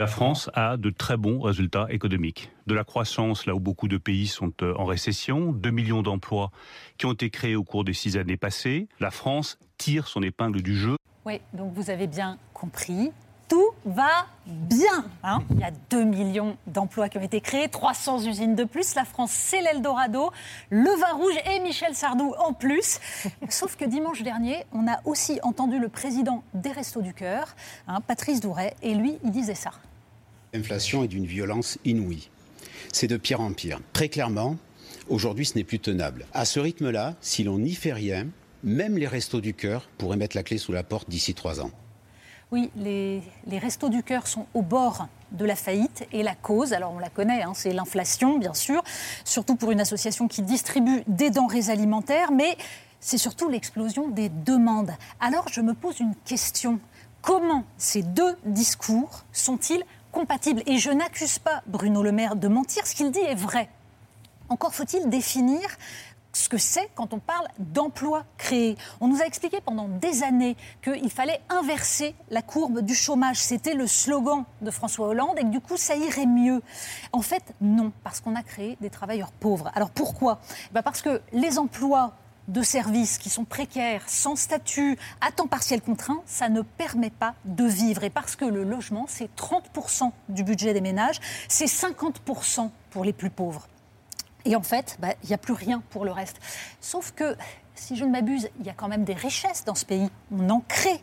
[0.00, 2.50] La France a de très bons résultats économiques.
[2.66, 6.50] De la croissance là où beaucoup de pays sont euh, en récession, 2 millions d'emplois
[6.98, 8.88] qui ont été créés au cours des six années passées.
[8.98, 10.96] La France tire son épingle du jeu.
[11.24, 13.12] Oui, donc vous avez bien compris.
[13.48, 15.04] Tout va bien.
[15.22, 15.42] hein.
[15.50, 18.94] Il y a 2 millions d'emplois qui ont été créés, 300 usines de plus.
[18.94, 20.30] La France, c'est l'Eldorado,
[20.70, 22.98] le vin rouge et Michel Sardou en plus.
[23.48, 27.54] Sauf que dimanche dernier, on a aussi entendu le président des Restos du Cœur,
[27.86, 29.72] hein, Patrice Douret, et lui, il disait ça.
[30.52, 32.30] L'inflation est d'une violence inouïe.
[32.92, 33.80] C'est de pire en pire.
[33.92, 34.56] Très clairement,
[35.10, 36.24] Aujourd'hui, ce n'est plus tenable.
[36.32, 38.26] À ce rythme-là, si l'on n'y fait rien,
[38.62, 41.70] même les restos du cœur pourraient mettre la clé sous la porte d'ici trois ans.
[42.52, 43.22] Oui, les,
[43.58, 47.08] restos du cœur sont au bord de la faillite et la cause, alors on la
[47.08, 48.82] connaît, hein, c'est l'inflation bien sûr,
[49.24, 52.56] surtout pour une association qui distribue des denrées alimentaires, mais
[53.00, 54.92] c'est surtout l'explosion des demandes.
[55.20, 56.78] Alors je me pose une question.
[57.22, 60.62] Comment ces deux discours sont-ils compatibles?
[60.66, 63.68] Et je n'accuse pas Bruno Le Maire de mentir, ce qu'il dit est vrai.
[64.48, 65.62] Encore faut-il définir
[66.34, 68.76] ce que c'est quand on parle d'emplois créés.
[69.00, 73.38] On nous a expliqué pendant des années qu'il fallait inverser la courbe du chômage.
[73.38, 76.62] C'était le slogan de François Hollande et que du coup ça irait mieux.
[77.12, 79.70] En fait, non, parce qu'on a créé des travailleurs pauvres.
[79.74, 80.40] Alors pourquoi?
[80.72, 82.14] Ben Parce que les emplois
[82.48, 87.34] de services qui sont précaires, sans statut, à temps partiel contraint, ça ne permet pas
[87.44, 88.04] de vivre.
[88.04, 93.12] Et parce que le logement, c'est 30% du budget des ménages, c'est 50% pour les
[93.12, 93.66] plus pauvres.
[94.44, 96.36] Et en fait, bah, il n'y a plus rien pour le reste.
[96.80, 97.36] Sauf que,
[97.74, 100.08] si je ne m'abuse, il y a quand même des richesses dans ce pays.
[100.30, 101.00] On en crée.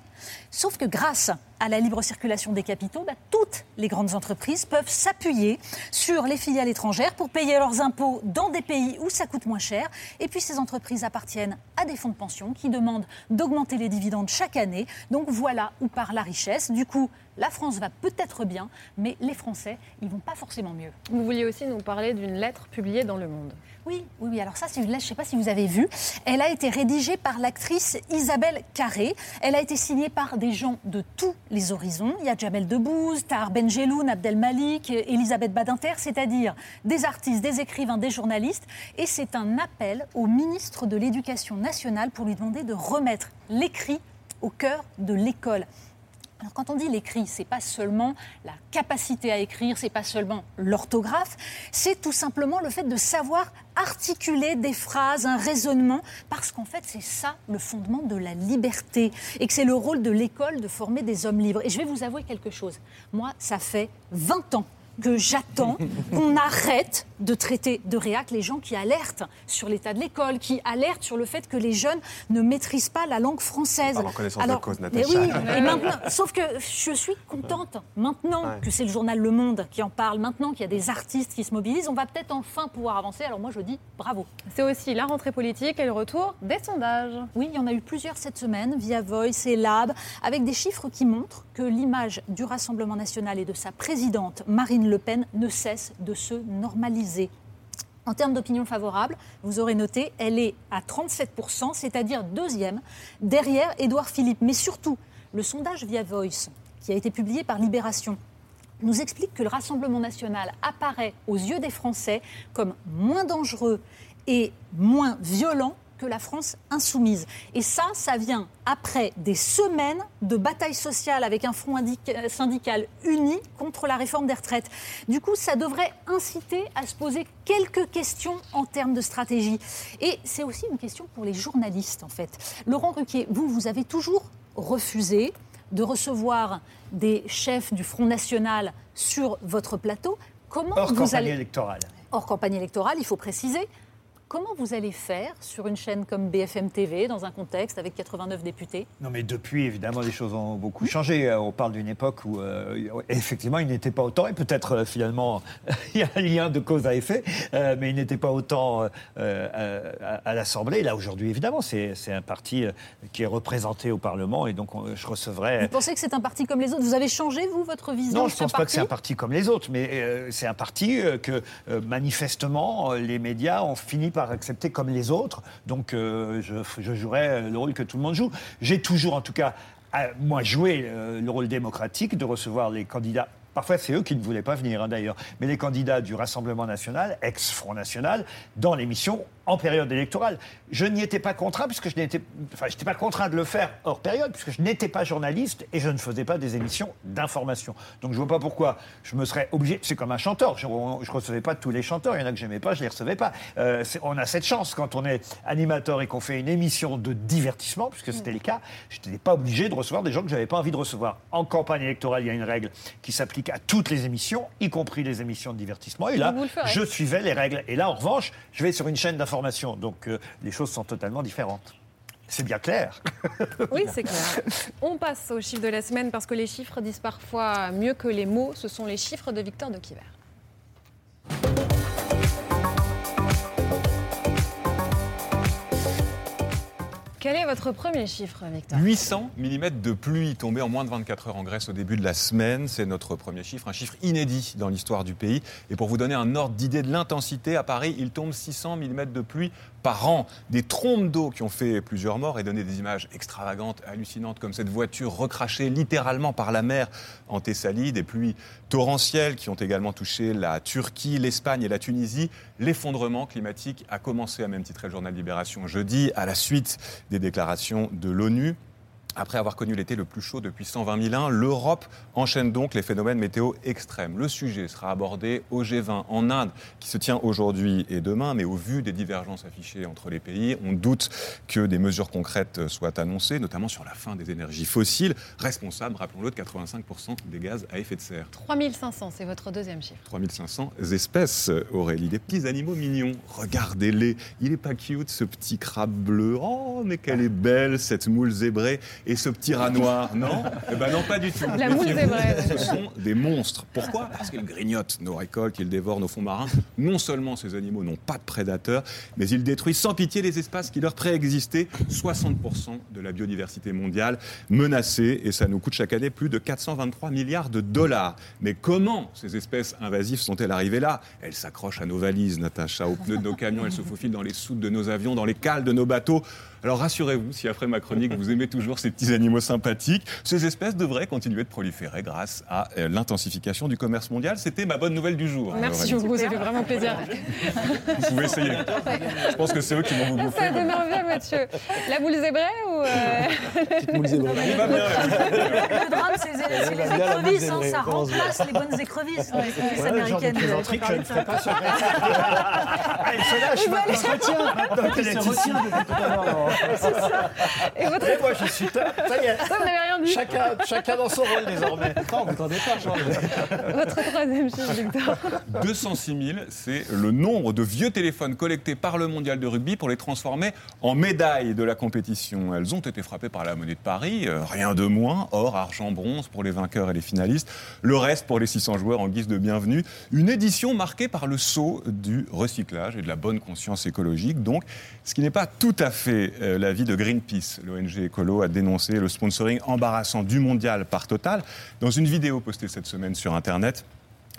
[0.50, 4.90] Sauf que grâce à la libre circulation des capitaux, bah, toutes les grandes entreprises peuvent
[4.90, 5.60] s'appuyer
[5.92, 9.60] sur les filiales étrangères pour payer leurs impôts dans des pays où ça coûte moins
[9.60, 9.90] cher.
[10.20, 14.30] Et puis ces entreprises appartiennent à des fonds de pension qui demandent d'augmenter les dividendes
[14.30, 14.88] chaque année.
[15.12, 16.72] Donc voilà où part la richesse.
[16.72, 20.92] Du coup, la France va peut-être bien, mais les Français, ils vont pas forcément mieux.
[21.10, 23.54] Vous vouliez aussi nous parler d'une lettre publiée dans Le Monde.
[23.86, 24.42] Oui, oui, oui.
[24.42, 25.88] Alors ça, c'est une lettre, je ne sais pas si vous avez vu.
[26.26, 29.16] Elle a été rédigée par l'actrice Isabelle Carré.
[29.42, 32.14] Elle a été signée par des gens de tous les horizons.
[32.20, 37.60] Il y a Jamel Debbouze, Tahar Benjeloun, Abdel Malik, Elisabeth Badinter, c'est-à-dire des artistes, des
[37.60, 38.68] écrivains, des journalistes.
[38.98, 44.00] Et c'est un appel au ministre de l'Éducation nationale pour lui demander de remettre l'écrit
[44.42, 45.66] au cœur de l'école.
[46.42, 50.44] Alors quand on dit l'écrit, c'est pas seulement la capacité à écrire, c'est pas seulement
[50.58, 51.38] l'orthographe,
[51.72, 56.02] c'est tout simplement le fait de savoir articuler des phrases, un raisonnement,
[56.32, 60.02] parce qu'en fait c'est ça le fondement de la liberté et que c'est le rôle
[60.02, 61.62] de l'école de former des hommes libres.
[61.64, 62.80] Et je vais vous avouer quelque chose.
[63.14, 64.66] Moi, ça fait 20 ans
[65.02, 65.78] que j'attends
[66.12, 70.60] qu'on arrête de traiter de réac les gens qui alertent sur l'état de l'école, qui
[70.66, 73.96] alertent sur le fait que les jeunes ne maîtrisent pas la langue française.
[73.96, 75.20] Par reconnaissance de cause, mais Natacha.
[75.20, 78.60] oui, et maintenant, sauf que je suis contente maintenant Ouais.
[78.62, 81.34] que c'est le journal Le Monde qui en parle, maintenant qu'il y a des artistes
[81.36, 83.24] qui se mobilisent, on va peut-être enfin pouvoir avancer.
[83.24, 84.26] Alors moi je dis bravo.
[84.56, 87.14] C'est aussi la rentrée politique et le retour des sondages.
[87.36, 90.54] Oui, il y en a eu plusieurs cette semaine via Voice et Lab, avec des
[90.54, 95.26] chiffres qui montrent que l'image du Rassemblement national et de sa présidente Marine Le Pen
[95.34, 97.30] ne cesse de se normaliser.
[98.06, 102.82] En termes d'opinion favorable, vous aurez noté, elle est à 37%, c'est-à-dire deuxième,
[103.22, 104.40] derrière Édouard Philippe.
[104.42, 104.98] Mais surtout,
[105.34, 106.50] le sondage via Voice,
[106.82, 108.18] qui a été publié par Libération,
[108.82, 112.22] nous explique que le Rassemblement national apparaît aux yeux des Français
[112.54, 113.80] comme moins dangereux
[114.26, 117.28] et moins violent que la France insoumise.
[117.54, 121.76] Et ça, ça vient après des semaines de bataille sociale avec un front
[122.28, 124.70] syndical uni contre la réforme des retraites.
[125.08, 129.60] Du coup, ça devrait inciter à se poser quelques questions en termes de stratégie.
[130.00, 132.32] Et c'est aussi une question pour les journalistes, en fait.
[132.66, 134.24] Laurent Ruquier, vous, vous avez toujours
[134.56, 135.34] refusé
[135.72, 136.62] de recevoir
[136.92, 140.18] des chefs du Front National sur votre plateau.
[140.50, 141.80] Comment Hors vous campagne allez électorale.
[142.12, 143.70] hors campagne électorale, il faut préciser.
[144.32, 148.44] Comment vous allez faire sur une chaîne comme BFM TV, dans un contexte avec 89
[148.44, 148.88] députés?
[149.02, 151.28] Non, mais depuis, évidemment, les choses ont beaucoup changé.
[151.28, 154.86] Euh, On parle d'une époque où, euh, effectivement, il n'était pas autant, et peut-être euh,
[154.86, 155.42] finalement,
[155.94, 158.84] il y a un lien de cause à effet, euh, mais il n'était pas autant
[158.84, 160.82] à, à l'Assemblée.
[160.82, 162.64] Là, aujourd'hui, évidemment, c'est un parti
[163.12, 165.64] qui est représenté au Parlement, et donc on- je recevrai.
[165.64, 166.84] Vous pensez que c'est un parti comme les autres?
[166.84, 169.14] Vous avez changé, vous, votre vision Non, je ne pense pas que c'est un parti
[169.14, 171.44] comme les autres, mais c'est un parti que
[171.86, 175.42] manifestement les médias ont fini par accepter comme les autres.
[175.66, 178.32] Donc euh, je, jouerai euh, le rôle que tout le monde joue.
[178.62, 179.56] J'ai toujours, en tout cas,
[180.20, 183.28] moi, joué euh, le rôle démocratique de recevoir les candidats.
[183.54, 185.16] Parfois, c'est eux qui ne voulaient pas venir, hein, d'ailleurs.
[185.40, 190.38] Mais les candidats du Rassemblement national, ex-Front national, dans l'émission en période électorale.
[190.72, 192.22] Je n'y étais pas contraint, puisque je n'étais
[192.54, 195.66] enfin, je n'étais pas contraint de le faire hors période, puisque je n'étais pas journaliste
[195.74, 197.76] et je ne faisais pas des émissions d'information.
[198.02, 199.80] Donc je ne vois pas pourquoi je me serais obligé.
[199.82, 200.58] C'est comme un chanteur.
[200.58, 202.16] Je ne recevais pas tous les chanteurs.
[202.16, 203.32] Il y en a que j'aimais pas, je les recevais pas.
[203.58, 207.14] Euh, on a cette chance quand on est animateur et qu'on fait une émission de
[207.14, 208.62] divertissement, puisque c'était le cas.
[208.90, 211.18] Je n'étais pas obligé de recevoir des gens que je n'avais pas envie de recevoir.
[211.32, 212.70] En campagne électorale, il y a une règle
[213.02, 216.10] qui s'applique à toutes les émissions, y compris les émissions de divertissement.
[216.10, 216.34] Et là,
[216.66, 217.64] je suivais les règles.
[217.68, 219.18] Et là, en revanche, je vais sur une chaîne
[219.78, 221.74] Donc euh, les choses sont totalement différentes.
[222.28, 223.02] C'est bien clair.
[223.72, 224.42] Oui, c'est clair.
[224.82, 228.08] On passe aux chiffres de la semaine parce que les chiffres disent parfois mieux que
[228.08, 228.54] les mots.
[228.56, 230.02] Ce sont les chiffres de Victor de Quiver.
[237.22, 241.28] Quel est votre premier chiffre, Victor 800 mm de pluie tombée en moins de 24
[241.28, 242.68] heures en Grèce au début de la semaine.
[242.68, 245.44] C'est notre premier chiffre, un chiffre inédit dans l'histoire du pays.
[245.70, 249.06] Et pour vous donner un ordre d'idée de l'intensité, à Paris, il tombe 600 mm
[249.14, 250.28] de pluie par an.
[250.50, 254.54] Des trompes d'eau qui ont fait plusieurs morts et donné des images extravagantes, hallucinantes, comme
[254.54, 256.88] cette voiture recrachée littéralement par la mer
[257.28, 257.92] en Thessalie.
[257.92, 258.36] Des pluies
[258.70, 262.30] torrentielles qui ont également touché la Turquie, l'Espagne et la Tunisie.
[262.60, 266.78] L'effondrement climatique a commencé, à même titre le journal Libération jeudi, à la suite
[267.10, 268.56] des déclarations de l'ONU.
[269.16, 272.82] Après avoir connu l'été le plus chaud depuis 120 000 ans, l'Europe enchaîne donc les
[272.82, 274.18] phénomènes météo extrêmes.
[274.18, 278.46] Le sujet sera abordé au G20 en Inde, qui se tient aujourd'hui et demain, mais
[278.46, 281.10] au vu des divergences affichées entre les pays, on doute
[281.48, 286.32] que des mesures concrètes soient annoncées, notamment sur la fin des énergies fossiles, responsables, rappelons-le,
[286.32, 288.28] de 85% des gaz à effet de serre.
[288.32, 290.00] 3500, c'est votre deuxième chiffre.
[290.06, 293.12] 3500 espèces, Aurélie, des petits animaux mignons.
[293.28, 296.38] Regardez-les, il est pas cute ce petit crabe bleu.
[296.42, 298.80] Oh, mais qu'elle est belle cette moule zébrée.
[299.06, 301.46] Et ce petit rat noir, non Eh ben non, pas du tout.
[301.58, 302.36] La moule zébrée.
[302.50, 303.66] Ce sont des monstres.
[303.74, 304.10] Pourquoi?
[304.18, 306.48] Parce qu'ils grignotent nos récoltes, ils dévorent nos fonds marins.
[306.78, 308.84] Non seulement ces animaux n'ont pas de prédateurs,
[309.18, 311.68] mais ils détruisent sans pitié les espaces qui leur préexistaient.
[311.90, 317.12] 60% de la biodiversité mondiale menacée, et ça nous coûte chaque année plus de 423
[317.12, 318.16] milliards de dollars.
[318.42, 321.02] Mais comment ces espèces invasives sont-elles arrivées là?
[321.22, 324.22] Elles s'accrochent à nos valises, Natacha, aux pneus de nos camions, elles se faufilent dans
[324.22, 326.24] les soutes de nos avions, dans les cales de nos bateaux.
[326.64, 330.76] Alors rassurez-vous, si après ma chronique, vous aimez toujours ces petits animaux sympathiques, ces espèces
[330.76, 334.38] devraient continuer de proliférer grâce à euh, l'intensification du commerce mondial.
[334.38, 335.56] C'était ma bonne nouvelle du jour.
[335.60, 336.96] Merci beaucoup, ça fait vraiment plaisir.
[337.98, 338.52] Vous pouvez essayer.
[339.32, 340.44] Je pense que c'est eux qui vont vous Ça bouffer.
[340.46, 341.48] a donné envie à Mathieu.
[341.90, 342.82] La boule zébrée ou.
[342.82, 344.32] euh, moule zébrée.
[344.52, 344.78] Il va bien.
[344.78, 349.32] Le drame, c'est c'est Elle les boule écrevisses, hein, ça remplace les bonnes écrevisses.
[349.34, 350.36] Les écrevisses Ouais, américaines.
[350.36, 354.56] plaisanterie que je ne ferai pas sur Ah, Elle se lâche allez- se retient.
[354.56, 356.51] Maintenant qu'elle est ici depuis tout à l'heure.
[356.78, 357.32] Ça.
[357.78, 358.08] Et votre.
[358.08, 358.68] Et moi, je suis.
[358.68, 359.38] Ça y est.
[359.38, 360.12] Ça, vous n'avez rien dit.
[360.12, 361.94] Chacun, chacun dans son rôle désormais.
[362.12, 363.02] Non, vous t'entendez pas, Charles.
[363.74, 365.18] Votre troisième chiffre, Victor.
[365.62, 369.90] 206 000, c'est le nombre de vieux téléphones collectés par le mondial de rugby pour
[369.90, 372.56] les transformer en médailles de la compétition.
[372.56, 375.92] Elles ont été frappées par la monnaie de Paris, euh, rien de moins, or, argent,
[375.92, 377.50] bronze pour les vainqueurs et les finalistes,
[377.82, 379.84] le reste pour les 600 joueurs en guise de bienvenue.
[380.12, 384.64] Une édition marquée par le saut du recyclage et de la bonne conscience écologique, donc,
[385.04, 387.60] ce qui n'est pas tout à fait euh, l'avis de Greenpeace.
[387.64, 391.44] L'ONG écolo a dénoncé le sponsoring embarrassant du mondial par Total.
[391.80, 393.86] Dans une vidéo postée cette semaine sur Internet,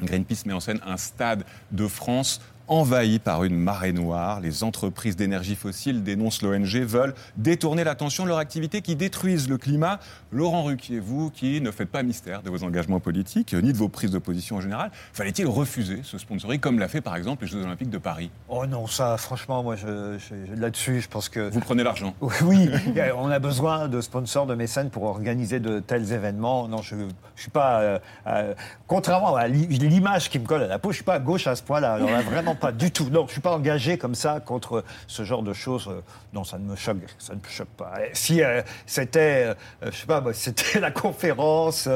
[0.02, 2.40] Greenpeace met en scène un stade de France
[2.72, 4.40] envahi par une marée noire.
[4.40, 9.58] Les entreprises d'énergie fossile, dénoncent l'ONG, veulent détourner l'attention de leur activité qui détruisent le
[9.58, 10.00] climat.
[10.32, 13.88] Laurent Ruquier, vous qui ne faites pas mystère de vos engagements politiques, ni de vos
[13.90, 17.50] prises de position en général, fallait-il refuser ce sponsoring comme l'a fait par exemple les
[17.50, 18.30] Jeux Olympiques de Paris?
[18.48, 21.50] Oh non, ça, franchement, moi, je, je- là-dessus, je pense que.
[21.50, 22.70] Vous prenez l'argent Oui,
[23.18, 26.68] on a besoin de sponsors, de mécènes pour organiser de tels événements.
[26.68, 27.80] Non, je ne suis pas.
[27.80, 28.54] euh, euh,
[28.86, 31.18] contrairement à l'i- l'image qui me colle à la peau, je ne suis pas à
[31.18, 31.94] gauche à ce point-là.
[31.94, 33.10] Alors là, vraiment pas du tout.
[33.10, 35.88] Non, je ne suis pas engagé comme ça contre ce genre de choses.
[35.88, 36.00] Euh,
[36.32, 37.94] Non, ça ne me choque, ça ne me choque pas.
[38.00, 41.88] Et Si euh, c'était, euh, je sais pas, c'était la conférence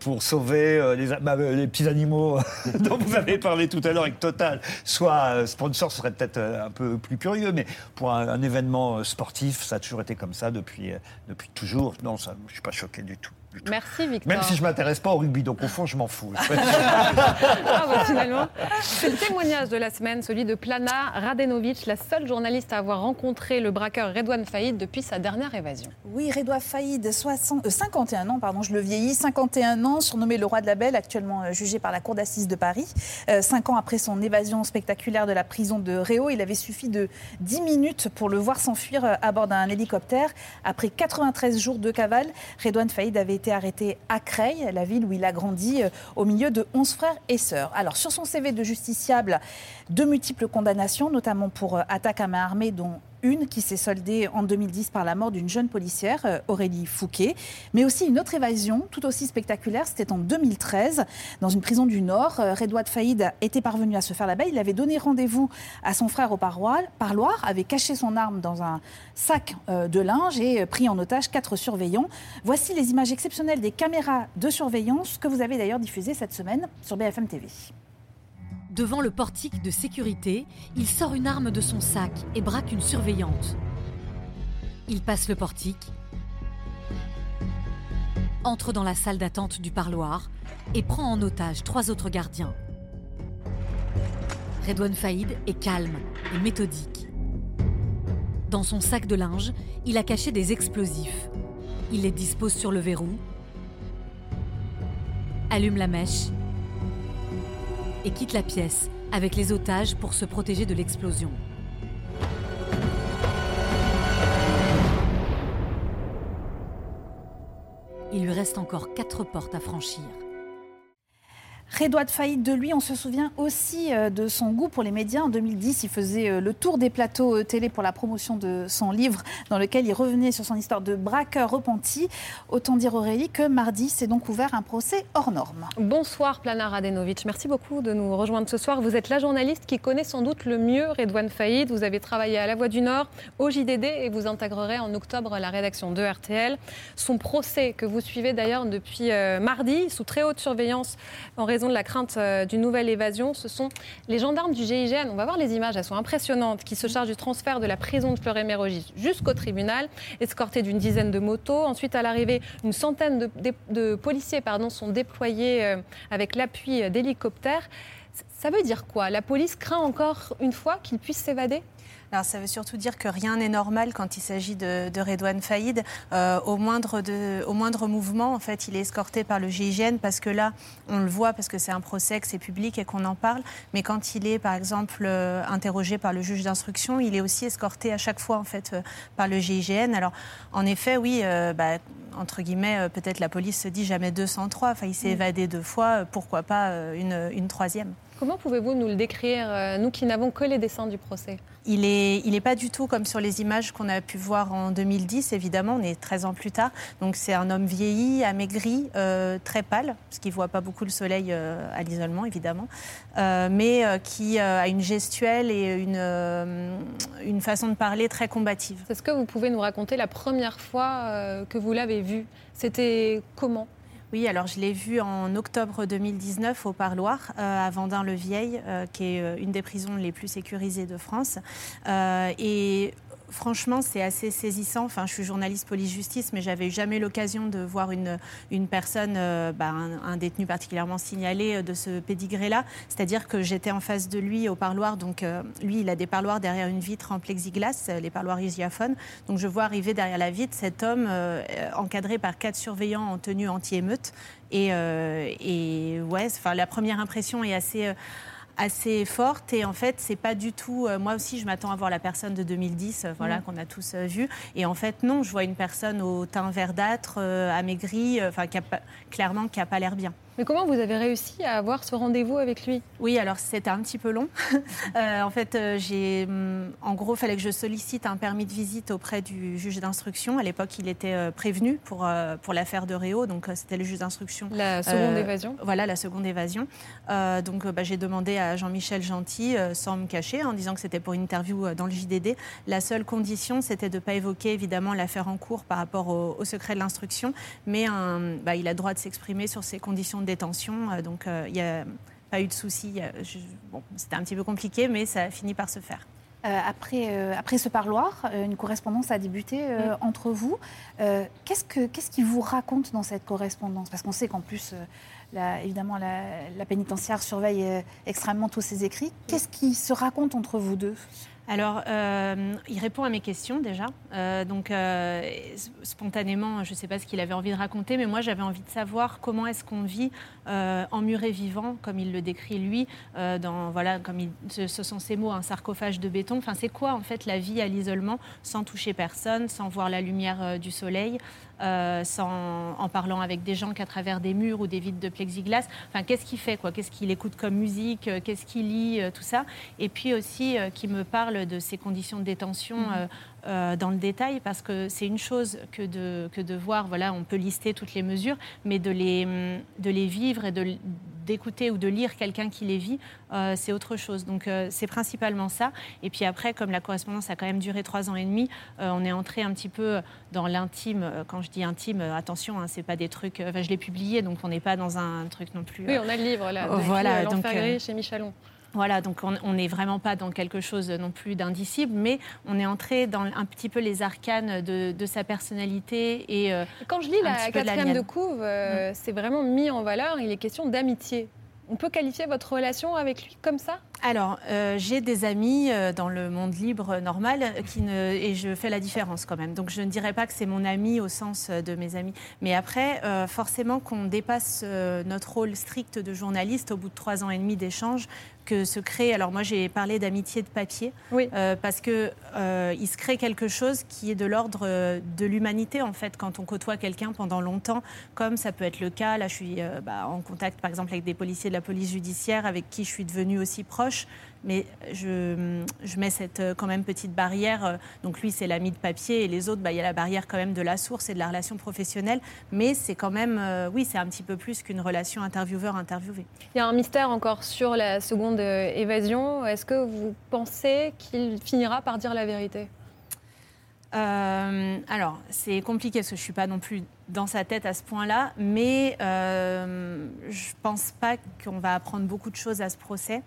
[0.00, 0.80] pour sauver
[1.20, 2.38] bah, les petits animaux
[2.78, 6.70] dont vous avez parlé tout à l'heure avec Total, soit sponsor, ce serait peut-être un
[6.70, 7.66] peu plus curieux, mais
[7.96, 10.92] pour un, événement sportif, ça a toujours été comme ça depuis,
[11.28, 11.94] depuis toujours.
[12.04, 13.32] Non, ça, je suis pas choqué du tout.
[13.56, 13.70] Du tout.
[13.70, 14.32] Merci, Victor.
[14.32, 16.32] Même si je m'intéresse pas au rugby, donc au fond, je m'en fous.
[17.68, 18.48] Ah, bah, finalement.
[18.80, 23.00] C'est le témoignage de la semaine, celui de Plana Radenovic, la seule journaliste à avoir
[23.00, 25.90] rencontré le braqueur Redouane Faïd depuis sa dernière évasion.
[26.04, 30.46] Oui, Redouane Faïd, 60 euh, 51 ans, pardon, je le vieillis, 51 ans, surnommé le
[30.46, 32.86] roi de la belle, actuellement euh, jugé par la cour d'assises de Paris.
[33.28, 36.88] Euh, cinq ans après son évasion spectaculaire de la prison de Réau, il avait suffi
[36.88, 37.08] de
[37.40, 40.30] 10 minutes pour le voir s'enfuir euh, à bord d'un hélicoptère.
[40.64, 42.26] Après 93 jours de cavale,
[42.64, 46.24] Redouane Faïd avait été arrêté à Creil, la ville où il a grandi, euh, au
[46.24, 47.70] milieu de 11 frères et sœurs.
[47.74, 49.40] Alors, sur son CV de justiciable,
[49.90, 54.28] de multiples condamnations, notamment pour euh, attaque à main armée, dont une qui s'est soldée
[54.32, 57.34] en 2010 par la mort d'une jeune policière, euh, Aurélie Fouquet,
[57.72, 61.04] mais aussi une autre évasion tout aussi spectaculaire, c'était en 2013,
[61.40, 62.40] dans une prison du Nord.
[62.40, 65.48] Euh, Redouane Faïd était parvenu à se faire la belle, il avait donné rendez-vous
[65.82, 66.82] à son frère au parloir,
[67.44, 68.80] avait caché son arme dans un
[69.14, 72.08] sac de linge et pris en otage quatre surveillants.
[72.44, 76.68] Voici les images exceptionnelles des caméras de surveillance que vous avez d'ailleurs diffusées cette semaine
[76.82, 77.46] sur BFM TV.
[78.76, 82.82] Devant le portique de sécurité, il sort une arme de son sac et braque une
[82.82, 83.56] surveillante.
[84.86, 85.90] Il passe le portique,
[88.44, 90.30] entre dans la salle d'attente du parloir
[90.74, 92.54] et prend en otage trois autres gardiens.
[94.68, 95.96] Redouane Faïd est calme
[96.34, 97.08] et méthodique.
[98.50, 99.54] Dans Dans son sac de linge,
[99.86, 101.30] il a caché des explosifs.
[101.92, 103.08] Il les dispose sur le verrou,
[105.48, 106.28] allume la mèche
[108.06, 111.30] et quitte la pièce avec les otages pour se protéger de l'explosion.
[118.12, 120.04] Il lui reste encore quatre portes à franchir.
[121.72, 125.22] Redouane Faïd, de lui, on se souvient aussi euh, de son goût pour les médias.
[125.22, 128.64] En 2010, il faisait euh, le tour des plateaux euh, télé pour la promotion de
[128.66, 132.08] son livre, dans lequel il revenait sur son histoire de braqueur repenti.
[132.48, 135.68] Autant dire Aurélie que mardi s'est donc ouvert un procès hors norme.
[135.76, 138.80] Bonsoir Plana Radenovic, merci beaucoup de nous rejoindre ce soir.
[138.80, 141.70] Vous êtes la journaliste qui connaît sans doute le mieux Redouane Faïd.
[141.70, 145.36] Vous avez travaillé à La Voix du Nord, au JDD et vous intégrerez en octobre
[145.38, 146.56] la rédaction de RTL.
[146.94, 150.96] Son procès, que vous suivez d'ailleurs depuis mardi, sous très haute surveillance
[151.36, 153.70] en raison de la crainte euh, d'une nouvelle évasion, ce sont
[154.08, 155.08] les gendarmes du GIGN.
[155.10, 157.78] On va voir les images, elles sont impressionnantes, qui se chargent du transfert de la
[157.78, 159.88] prison de Fleury-Mérogis jusqu'au tribunal,
[160.20, 161.64] escortés d'une dizaine de motos.
[161.64, 163.30] Ensuite, à l'arrivée, une centaine
[163.70, 165.76] de, policiers pardon, sont déployés euh,
[166.10, 167.70] avec l'appui d'hélicoptères.
[168.36, 169.08] Ça veut dire quoi?
[169.08, 171.62] La police craint encore une fois qu'ils puissent s'évader?
[172.16, 175.42] Alors ça veut surtout dire que rien n'est normal quand il s'agit de, de Redouane
[175.42, 175.84] Faïd.
[176.14, 179.98] Euh, au, moindre de, au moindre mouvement, en fait, il est escorté par le GIGN
[180.00, 180.54] parce que là,
[180.88, 183.42] on le voit parce que c'est un procès, que c'est public et qu'on en parle.
[183.74, 187.44] Mais quand il est, par exemple, euh, interrogé par le juge d'instruction, il est aussi
[187.44, 188.80] escorté à chaque fois, en fait, euh,
[189.16, 189.92] par le GIGN.
[189.92, 190.12] Alors,
[190.54, 191.22] en effet, oui,
[191.54, 191.76] bah,
[192.16, 194.70] entre guillemets, peut-être la police se dit jamais 203.
[194.70, 197.92] Enfin, il s'est évadé deux fois, pourquoi pas une, une troisième.
[198.18, 201.38] Comment pouvez-vous nous le décrire, nous qui n'avons que les dessins du procès?
[201.68, 204.52] Il n'est il est pas du tout comme sur les images qu'on a pu voir
[204.52, 206.70] en 2010, évidemment, on est 13 ans plus tard.
[207.00, 210.84] Donc c'est un homme vieilli, amaigri, euh, très pâle, parce qu'il ne voit pas beaucoup
[210.84, 212.68] le soleil euh, à l'isolement, évidemment,
[213.18, 215.98] euh, mais qui a une gestuelle et une,
[217.24, 218.78] une façon de parler très combative.
[218.88, 222.26] Est-ce que vous pouvez nous raconter la première fois que vous l'avez vu?
[222.54, 223.66] C'était comment?
[224.16, 229.04] Oui, alors je l'ai vu en octobre 2019 au Parloir, euh, à Vendin-le-Vieil, euh, qui
[229.04, 231.38] est euh, une des prisons les plus sécurisées de France.
[231.86, 232.94] et
[233.30, 234.84] franchement, c'est assez saisissant.
[234.84, 238.18] Enfin, je suis journaliste police-justice, mais j'avais jamais l'occasion de voir une,
[238.50, 242.64] une personne, euh, bah, un, détenu particulièrement signalé euh, de ce pédigré-là.
[242.88, 244.96] C'est-à-dire que j'étais en face de lui au parloir.
[244.96, 248.94] Donc, euh, lui, il a des parloirs derrière une vitre en plexiglas, les parloirs isiaphones.
[249.28, 251.08] Donc, je vois arriver derrière la vitre cet homme
[251.74, 254.12] encadré par quatre surveillants en tenue anti-émeute.
[254.50, 257.92] Et, et ouais, enfin, la première impression est assez
[258.56, 261.76] assez forte et en fait c'est pas du tout euh, moi aussi je m'attends à
[261.76, 265.02] voir la personne de 2010 euh, voilà qu'on a tous euh, vu et en fait
[265.02, 268.46] non je vois une personne au teint verdâtre amaigri enfin
[269.10, 272.36] clairement qui a pas l'air bien mais comment vous avez réussi à avoir ce rendez-vous
[272.36, 272.82] avec lui?
[273.00, 274.28] Oui, alors c'était un petit peu long.
[274.94, 278.46] Euh, en fait, euh, j'ai, hum, en gros, il fallait que je sollicite un permis
[278.46, 280.38] de visite auprès du juge d'instruction.
[280.38, 282.08] À l'époque, il était euh, prévenu pour,
[282.42, 284.48] pour l'affaire de Réau, donc c'était le juge d'instruction.
[284.52, 286.66] La seconde évasion Voilà, la seconde évasion.
[287.08, 291.12] donc bah, j'ai demandé à Jean-Michel Gentil, sans me cacher, en disant que c'était pour
[291.12, 292.36] une interview dans le JDD.
[292.66, 296.44] La seule condition, c'était de ne pas évoquer évidemment l'affaire en cours par rapport au,
[296.44, 297.34] secret de l'instruction,
[297.66, 297.86] mais
[298.44, 300.90] bah, il a le droit de s'exprimer sur ses conditions détention.
[300.90, 301.84] Euh, donc euh, il n'y a
[302.30, 303.00] pas eu de soucis.
[303.72, 306.06] Bon, C'était un petit peu compliqué, mais ça a fini par se faire.
[306.44, 309.96] Euh, après, après ce parloir, une correspondance a débuté mm.
[310.00, 310.58] entre vous.
[310.98, 313.90] qu'est-ce, que, qu'est-ce qu'il vous raconte dans cette correspondance?
[313.90, 314.74] Parce qu'on sait qu'en plus,
[315.32, 319.12] la, évidemment, la, la, pénitentiaire surveille extrêmement tous ces écrits.
[319.26, 320.94] Qu'est-ce qui se raconte entre vous deux?
[321.48, 323.86] Alors, euh, il répond à mes questions déjà.
[324.12, 325.22] Euh, donc, euh,
[325.84, 328.62] spontanément, je ne sais pas ce qu'il avait envie de raconter, mais moi, j'avais envie
[328.62, 330.10] de savoir comment est-ce qu'on vit
[330.46, 335.16] en muret vivant, comme il le décrit lui, dans voilà, comme il, ce, sont ses
[335.16, 336.38] mots, un sarcophage de béton.
[336.38, 340.00] Enfin, c'est quoi en fait la vie à l'isolement, sans toucher personne, sans voir la
[340.00, 341.18] lumière du soleil,
[341.60, 345.66] sans, en parlant avec des gens qu'à travers des murs ou des vitres de plexiglas.
[345.88, 346.72] Enfin, qu'est-ce qu'il fait quoi?
[346.72, 348.10] Qu'est-ce qu'il écoute comme musique?
[348.24, 349.44] Qu'est-ce qu'il lit Tout ça?
[349.78, 353.08] Et puis aussi, qui me parle de ces conditions de détention mhm.
[353.46, 356.88] Euh, euh, dans le détail parce que c'est une chose que de, que de voir,
[356.88, 359.24] voilà, on peut lister toutes les mesures, mais de les,
[359.78, 360.76] de les vivre et de,
[361.26, 362.98] d'écouter ou de lire quelqu'un qui les vit,
[363.32, 364.24] euh, c'est autre chose.
[364.24, 365.72] Donc c'est principalement ça.
[366.02, 369.04] Et puis après, comme la correspondance a quand même duré trois ans et demi, on
[369.04, 370.00] est entré un petit peu
[370.32, 371.10] dans l'intime.
[371.26, 373.42] Quand je dis intime, attention, hein, c'est pas des trucs.
[373.46, 375.86] Enfin, je l'ai publié, donc on n'est pas dans un truc non plus.
[375.86, 376.66] Oui, on a le livre là.
[376.66, 377.44] voilà, donc
[377.78, 378.32] chez Michalon.
[378.72, 382.66] Voilà, donc on n'est vraiment pas dans quelque chose non plus d'indicible, mais on est
[382.66, 386.24] entré dans un petit peu les arcanes de, sa personnalité.
[386.28, 390.18] Et euh, quand je lis la quatrième de, couve, euh, c'est vraiment mis en valeur.
[390.20, 391.28] Il est question d'amitié.
[391.68, 393.80] On peut qualifier votre relation avec lui comme ça?
[394.02, 398.54] Alors, euh, j'ai des amis euh, dans le monde libre normal qui ne, et je
[398.54, 399.52] fais la différence quand même.
[399.52, 402.14] Donc, je ne dirais pas que c'est mon ami au sens de mes amis.
[402.40, 404.64] Mais après, forcément, qu'on dépasse
[405.06, 408.06] notre rôle strict de journaliste au bout de trois ans et demi d'échange,
[408.46, 409.12] que se crée.
[409.12, 410.92] Alors moi j'ai parlé d'amitié de papier
[411.60, 412.10] parce que
[412.72, 414.66] il se crée quelque chose qui est de l'ordre
[415.00, 417.82] de l'humanité en fait quand on côtoie quelqu'un pendant longtemps,
[418.14, 419.18] comme ça peut être le cas.
[419.18, 422.46] Là je suis bah, en contact par exemple avec des policiers de la police judiciaire
[422.46, 424.06] avec qui je suis devenue aussi proche
[424.44, 427.64] mais je, je, mets cette euh, quand même petite barrière.
[427.64, 429.92] Euh, donc lui, c'est l'ami de papier et les autres, bah, il y a la
[429.92, 432.20] barrière quand même de la source et de la relation professionnelle.
[432.52, 436.26] Mais c'est quand même, euh, oui, c'est un petit peu plus qu'une relation intervieweur-interviewé.
[436.54, 439.44] Il y a un mystère encore sur la seconde évasion.
[439.44, 442.68] Est-ce que vous pensez qu'il finira par dire la vérité?
[443.92, 447.72] Alors, c'est compliqué parce que je ne suis pas non plus dans sa tête à
[447.72, 452.76] ce point-là, mais je ne pense pas qu'on va apprendre beaucoup de choses à ce
[452.76, 453.22] procès.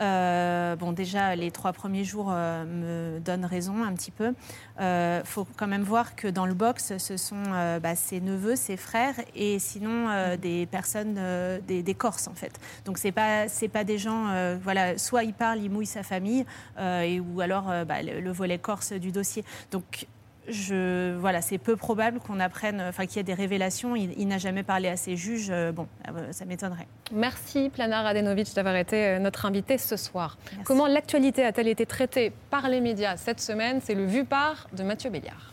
[0.00, 4.34] Euh, bon, déjà, les trois premiers jours euh, me donnent raison un petit peu.
[4.78, 7.42] Il euh, faut quand même voir que dans le box, ce sont
[7.82, 11.18] bah, ses neveux, ses frères et sinon des personnes,
[11.66, 12.60] des, Corses en fait.
[12.84, 16.44] Donc c'est pas pas des gens, voilà, soit il parle, il mouille sa famille,
[16.78, 19.44] et, ou alors bah, le, le, volet corse du dossier.
[19.70, 20.06] Donc
[20.48, 23.96] je, voilà, c'est peu probable qu'on apprenne, enfin qu'il y ait des révélations.
[23.96, 25.48] Il, n'a jamais parlé à ses juges.
[25.50, 26.86] Euh, bon, euh, ça m'étonnerait.
[27.12, 30.38] Merci Plana Radenovic d'avoir été euh, notre invité ce soir.
[30.64, 33.80] Comment l'actualité a-t-elle été traitée par les médias cette semaine?
[33.82, 35.52] C'est le vu par de Mathieu Béliard.